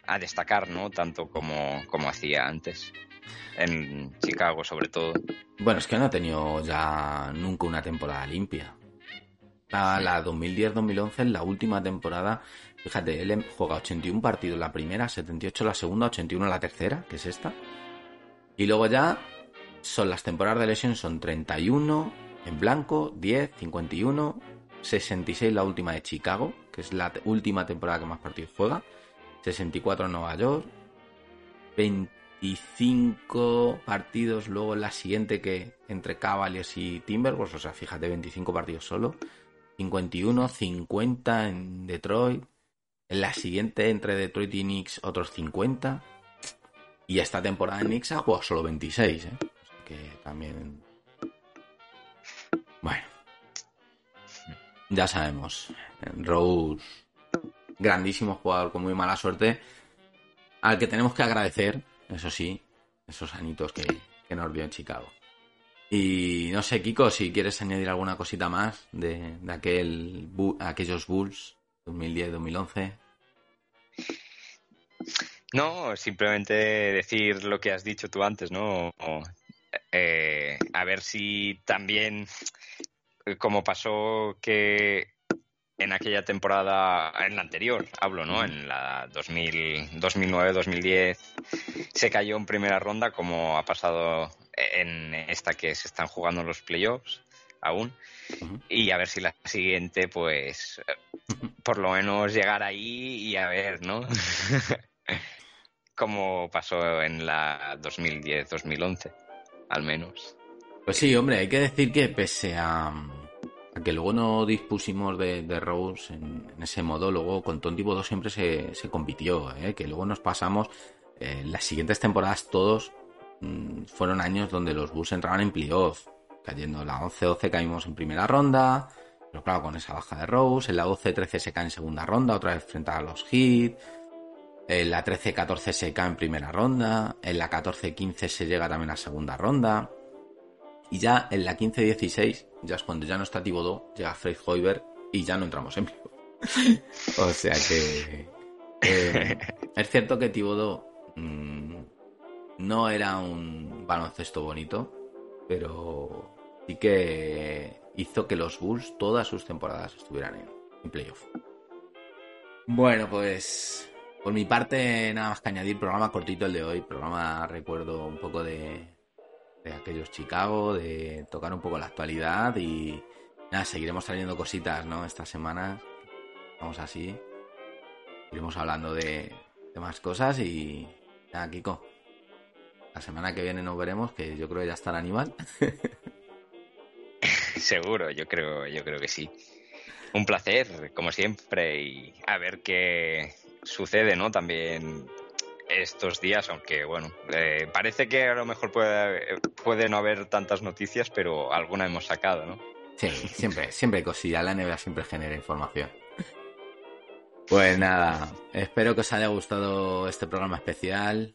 a 0.06 0.18
destacar, 0.18 0.70
¿no? 0.70 0.88
Tanto 0.88 1.28
como, 1.28 1.82
como 1.88 2.08
hacía 2.08 2.46
antes. 2.46 2.94
En 3.58 4.18
Chicago, 4.20 4.64
sobre 4.64 4.88
todo. 4.88 5.12
Bueno, 5.58 5.80
es 5.80 5.86
que 5.86 5.98
no 5.98 6.06
ha 6.06 6.10
tenido 6.10 6.64
ya 6.64 7.30
nunca 7.34 7.66
una 7.66 7.82
temporada 7.82 8.26
limpia. 8.26 8.74
La, 9.68 10.00
la 10.00 10.24
2010-2011, 10.24 11.26
la 11.26 11.42
última 11.42 11.82
temporada, 11.82 12.42
fíjate, 12.82 13.20
él 13.20 13.44
juega 13.56 13.76
81 13.76 14.20
partidos 14.20 14.58
la 14.58 14.72
primera, 14.72 15.08
78 15.08 15.64
la 15.64 15.74
segunda, 15.74 16.06
81 16.06 16.46
la 16.46 16.60
tercera, 16.60 17.04
que 17.08 17.16
es 17.16 17.26
esta. 17.26 17.52
Y 18.56 18.66
luego 18.66 18.86
ya 18.86 19.18
son 19.82 20.10
las 20.10 20.22
temporadas 20.22 20.60
de 20.60 20.66
lesión, 20.66 20.96
son 20.96 21.20
31 21.20 22.12
en 22.46 22.60
blanco, 22.60 23.12
10, 23.16 23.52
51, 23.56 24.40
66 24.82 25.52
la 25.52 25.64
última 25.64 25.92
de 25.92 26.02
Chicago, 26.02 26.52
que 26.72 26.80
es 26.80 26.92
la 26.92 27.12
última 27.24 27.66
temporada 27.66 28.00
que 28.00 28.06
más 28.06 28.18
partidos 28.18 28.50
juega. 28.56 28.82
64 29.42 30.06
en 30.06 30.12
Nueva 30.12 30.34
York, 30.36 30.66
25 31.76 33.80
partidos 33.84 34.48
luego 34.48 34.76
la 34.76 34.90
siguiente 34.90 35.40
que 35.40 35.74
entre 35.88 36.18
Cavaliers 36.18 36.76
y 36.76 37.00
Timberwolves, 37.00 37.54
o 37.54 37.58
sea, 37.58 37.72
fíjate, 37.72 38.08
25 38.08 38.52
partidos 38.52 38.84
solo, 38.84 39.16
51, 39.78 40.48
50 40.48 41.48
en 41.48 41.86
Detroit, 41.86 42.44
en 43.10 43.20
la 43.20 43.34
siguiente 43.34 43.90
entre 43.90 44.14
Detroit 44.14 44.54
y 44.54 44.62
Knicks 44.62 45.00
otros 45.02 45.32
50, 45.32 46.02
y 47.08 47.18
esta 47.18 47.42
temporada 47.42 47.80
en 47.80 47.88
Knicks 47.88 48.12
ha 48.12 48.18
jugado 48.18 48.42
solo 48.42 48.62
26, 48.62 49.24
¿eh? 49.24 49.30
que 49.84 49.96
también... 50.22 50.80
Bueno, 52.80 53.04
ya 54.88 55.06
sabemos, 55.06 55.68
Rose 56.16 56.82
grandísimo 57.78 58.36
jugador 58.36 58.70
con 58.70 58.82
muy 58.82 58.94
mala 58.94 59.16
suerte, 59.16 59.60
al 60.60 60.78
que 60.78 60.86
tenemos 60.86 61.12
que 61.12 61.22
agradecer, 61.22 61.82
eso 62.08 62.30
sí, 62.30 62.62
esos 63.08 63.34
anitos 63.34 63.72
que, 63.72 63.84
nos 64.34 64.52
vio 64.52 64.62
en 64.62 64.70
Chicago. 64.70 65.10
Y 65.90 66.50
no 66.52 66.62
sé, 66.62 66.80
Kiko, 66.80 67.10
si 67.10 67.32
quieres 67.32 67.60
añadir 67.60 67.88
alguna 67.88 68.16
cosita 68.16 68.48
más 68.48 68.86
de, 68.92 69.36
aquel, 69.48 70.28
aquellos 70.60 71.08
Bulls 71.08 71.56
2010-2011. 71.86 72.98
No, 75.52 75.96
simplemente 75.96 76.54
decir 76.54 77.42
lo 77.44 77.60
que 77.60 77.72
has 77.72 77.82
dicho 77.82 78.08
tú 78.08 78.22
antes, 78.22 78.52
¿no? 78.52 78.94
Eh, 79.90 80.56
a 80.72 80.84
ver 80.84 81.00
si 81.00 81.60
también, 81.64 82.28
como 83.38 83.64
pasó 83.64 84.38
que 84.40 85.08
en 85.76 85.92
aquella 85.92 86.24
temporada, 86.24 87.12
en 87.26 87.34
la 87.36 87.42
anterior, 87.42 87.88
hablo, 88.00 88.24
¿no? 88.26 88.44
En 88.44 88.68
la 88.68 89.08
2009-2010 89.08 91.18
se 91.92 92.10
cayó 92.10 92.36
en 92.36 92.46
primera 92.46 92.78
ronda, 92.78 93.10
como 93.10 93.58
ha 93.58 93.64
pasado 93.64 94.30
en 94.52 95.14
esta 95.14 95.54
que 95.54 95.74
se 95.74 95.88
están 95.88 96.06
jugando 96.06 96.44
los 96.44 96.60
playoffs 96.60 97.22
aún. 97.60 97.92
Y 98.68 98.90
a 98.90 98.96
ver 98.96 99.08
si 99.08 99.20
la 99.20 99.34
siguiente, 99.44 100.08
pues, 100.08 100.80
por 101.62 101.78
lo 101.78 101.92
menos 101.92 102.32
llegar 102.32 102.62
ahí 102.62 103.28
y 103.28 103.36
a 103.36 103.48
ver, 103.48 103.84
¿no? 103.84 104.06
como 105.94 106.48
pasó 106.50 107.02
en 107.02 107.26
la 107.26 107.76
2010-2011, 107.80 109.12
al 109.68 109.82
menos. 109.82 110.36
Pues 110.84 110.96
sí, 110.96 111.14
hombre, 111.14 111.38
hay 111.38 111.48
que 111.48 111.60
decir 111.60 111.92
que 111.92 112.08
pese 112.08 112.56
a 112.56 112.92
que 113.84 113.92
luego 113.92 114.12
no 114.12 114.46
dispusimos 114.46 115.16
de, 115.18 115.60
Rose 115.60 116.14
en, 116.14 116.50
ese 116.60 116.82
modo, 116.82 117.10
luego 117.10 117.42
con 117.42 117.60
Tonti 117.60 117.82
2 117.82 118.06
siempre 118.06 118.30
se, 118.30 118.90
compitió, 118.90 119.54
¿eh? 119.56 119.74
que 119.74 119.86
luego 119.86 120.04
nos 120.06 120.20
pasamos, 120.20 120.68
eh, 121.18 121.42
las 121.46 121.64
siguientes 121.64 122.00
temporadas 122.00 122.48
todos 122.50 122.92
mm, 123.40 123.84
fueron 123.84 124.20
años 124.20 124.50
donde 124.50 124.74
los 124.74 124.92
Bulls 124.92 125.12
entraban 125.12 125.40
en 125.40 125.50
playoff, 125.50 126.06
cayendo 126.44 126.84
la 126.84 127.00
11-12 127.00 127.50
caímos 127.50 127.86
en 127.86 127.94
primera 127.94 128.26
ronda, 128.26 128.88
pero 129.30 129.44
claro, 129.44 129.62
con 129.62 129.76
esa 129.76 129.94
baja 129.94 130.16
de 130.16 130.26
Rose, 130.26 130.70
en 130.70 130.76
la 130.76 130.86
12-13 130.86 131.38
se 131.38 131.52
cae 131.52 131.64
en 131.64 131.70
segunda 131.70 132.04
ronda, 132.04 132.36
otra 132.36 132.54
vez 132.54 132.64
frente 132.64 132.90
a 132.90 133.00
los 133.00 133.24
Heat, 133.24 133.78
en 134.68 134.90
la 134.90 135.04
13-14 135.04 135.72
se 135.72 135.92
cae 135.92 136.08
en 136.08 136.16
primera 136.16 136.50
ronda, 136.50 137.16
en 137.22 137.38
la 137.38 137.50
14-15 137.50 138.28
se 138.28 138.46
llega 138.46 138.68
también 138.68 138.90
a 138.90 138.96
segunda 138.96 139.36
ronda, 139.36 139.90
y 140.90 140.98
ya 140.98 141.28
en 141.30 141.44
la 141.44 141.56
15-16, 141.56 142.46
ya 142.62 142.76
es 142.76 142.82
cuando 142.82 143.06
ya 143.06 143.16
no 143.16 143.22
está 143.22 143.42
Tibodó, 143.42 143.92
llega 143.96 144.14
Fred 144.14 144.36
Hoiberg 144.44 144.84
y 145.12 145.24
ya 145.24 145.36
no 145.36 145.44
entramos 145.44 145.76
en 145.76 145.86
vivo. 145.86 146.10
o 147.18 147.30
sea 147.30 147.52
que. 147.52 148.28
Es 149.76 149.90
cierto 149.90 150.18
que 150.18 150.30
Tibodó 150.30 151.12
mm, 151.14 151.76
no 152.58 152.88
era 152.88 153.18
un 153.18 153.86
baloncesto 153.86 154.42
bonito, 154.42 154.99
pero 155.50 156.62
sí 156.68 156.76
que 156.76 157.80
hizo 157.96 158.28
que 158.28 158.36
los 158.36 158.60
Bulls 158.60 158.96
todas 158.98 159.26
sus 159.26 159.44
temporadas 159.44 159.96
estuvieran 159.96 160.36
en, 160.36 160.48
en 160.84 160.90
playoff. 160.92 161.24
Bueno, 162.68 163.10
pues 163.10 163.90
por 164.22 164.32
mi 164.32 164.44
parte, 164.44 165.12
nada 165.12 165.30
más 165.30 165.40
que 165.40 165.48
añadir, 165.48 165.76
programa 165.76 166.12
cortito 166.12 166.46
el 166.46 166.52
de 166.52 166.62
hoy, 166.62 166.80
programa 166.82 167.48
recuerdo 167.48 168.06
un 168.06 168.18
poco 168.18 168.44
de, 168.44 168.94
de 169.64 169.72
aquellos 169.72 170.12
Chicago, 170.12 170.74
de 170.74 171.26
tocar 171.28 171.52
un 171.52 171.60
poco 171.60 171.78
la 171.78 171.86
actualidad 171.86 172.54
y 172.56 173.02
nada, 173.50 173.64
seguiremos 173.64 174.04
trayendo 174.04 174.36
cositas, 174.36 174.86
¿no? 174.86 175.04
Estas 175.04 175.28
semanas, 175.28 175.82
vamos 176.60 176.78
así. 176.78 177.18
iremos 178.30 178.56
hablando 178.56 178.94
de, 178.94 179.34
de 179.74 179.80
más 179.80 179.98
cosas 179.98 180.38
y 180.38 180.86
nada, 181.32 181.50
Kiko. 181.50 181.82
La 182.94 183.00
semana 183.00 183.34
que 183.34 183.42
viene 183.42 183.62
nos 183.62 183.78
veremos, 183.78 184.12
que 184.12 184.36
yo 184.36 184.48
creo 184.48 184.62
que 184.62 184.68
ya 184.68 184.74
está 184.74 184.90
el 184.90 184.96
animal. 184.96 185.34
Seguro, 187.56 188.10
yo 188.10 188.26
creo, 188.26 188.66
yo 188.66 188.82
creo 188.84 188.98
que 188.98 189.08
sí. 189.08 189.30
Un 190.12 190.26
placer, 190.26 190.92
como 190.92 191.12
siempre, 191.12 191.82
y 191.82 192.14
a 192.26 192.38
ver 192.38 192.62
qué 192.62 193.34
sucede, 193.62 194.16
¿no? 194.16 194.30
También 194.30 195.06
estos 195.68 196.20
días, 196.20 196.48
aunque 196.48 196.84
bueno, 196.84 197.12
eh, 197.32 197.68
parece 197.72 198.08
que 198.08 198.24
a 198.24 198.34
lo 198.34 198.44
mejor 198.44 198.72
puede, 198.72 199.38
puede 199.62 199.88
no 199.88 199.98
haber 199.98 200.26
tantas 200.26 200.62
noticias, 200.62 201.10
pero 201.10 201.52
alguna 201.52 201.86
hemos 201.86 202.06
sacado, 202.06 202.44
¿no? 202.44 202.58
Sí, 202.96 203.08
siempre, 203.10 203.70
siempre 203.72 203.98
hay 203.98 204.04
cosillas. 204.04 204.44
La 204.44 204.54
NBA 204.54 204.76
siempre 204.76 205.04
genera 205.04 205.34
información. 205.34 205.90
Pues 207.48 207.78
nada, 207.78 208.32
espero 208.52 208.94
que 208.94 209.00
os 209.00 209.12
haya 209.12 209.28
gustado 209.28 210.08
este 210.08 210.26
programa 210.26 210.56
especial 210.56 211.34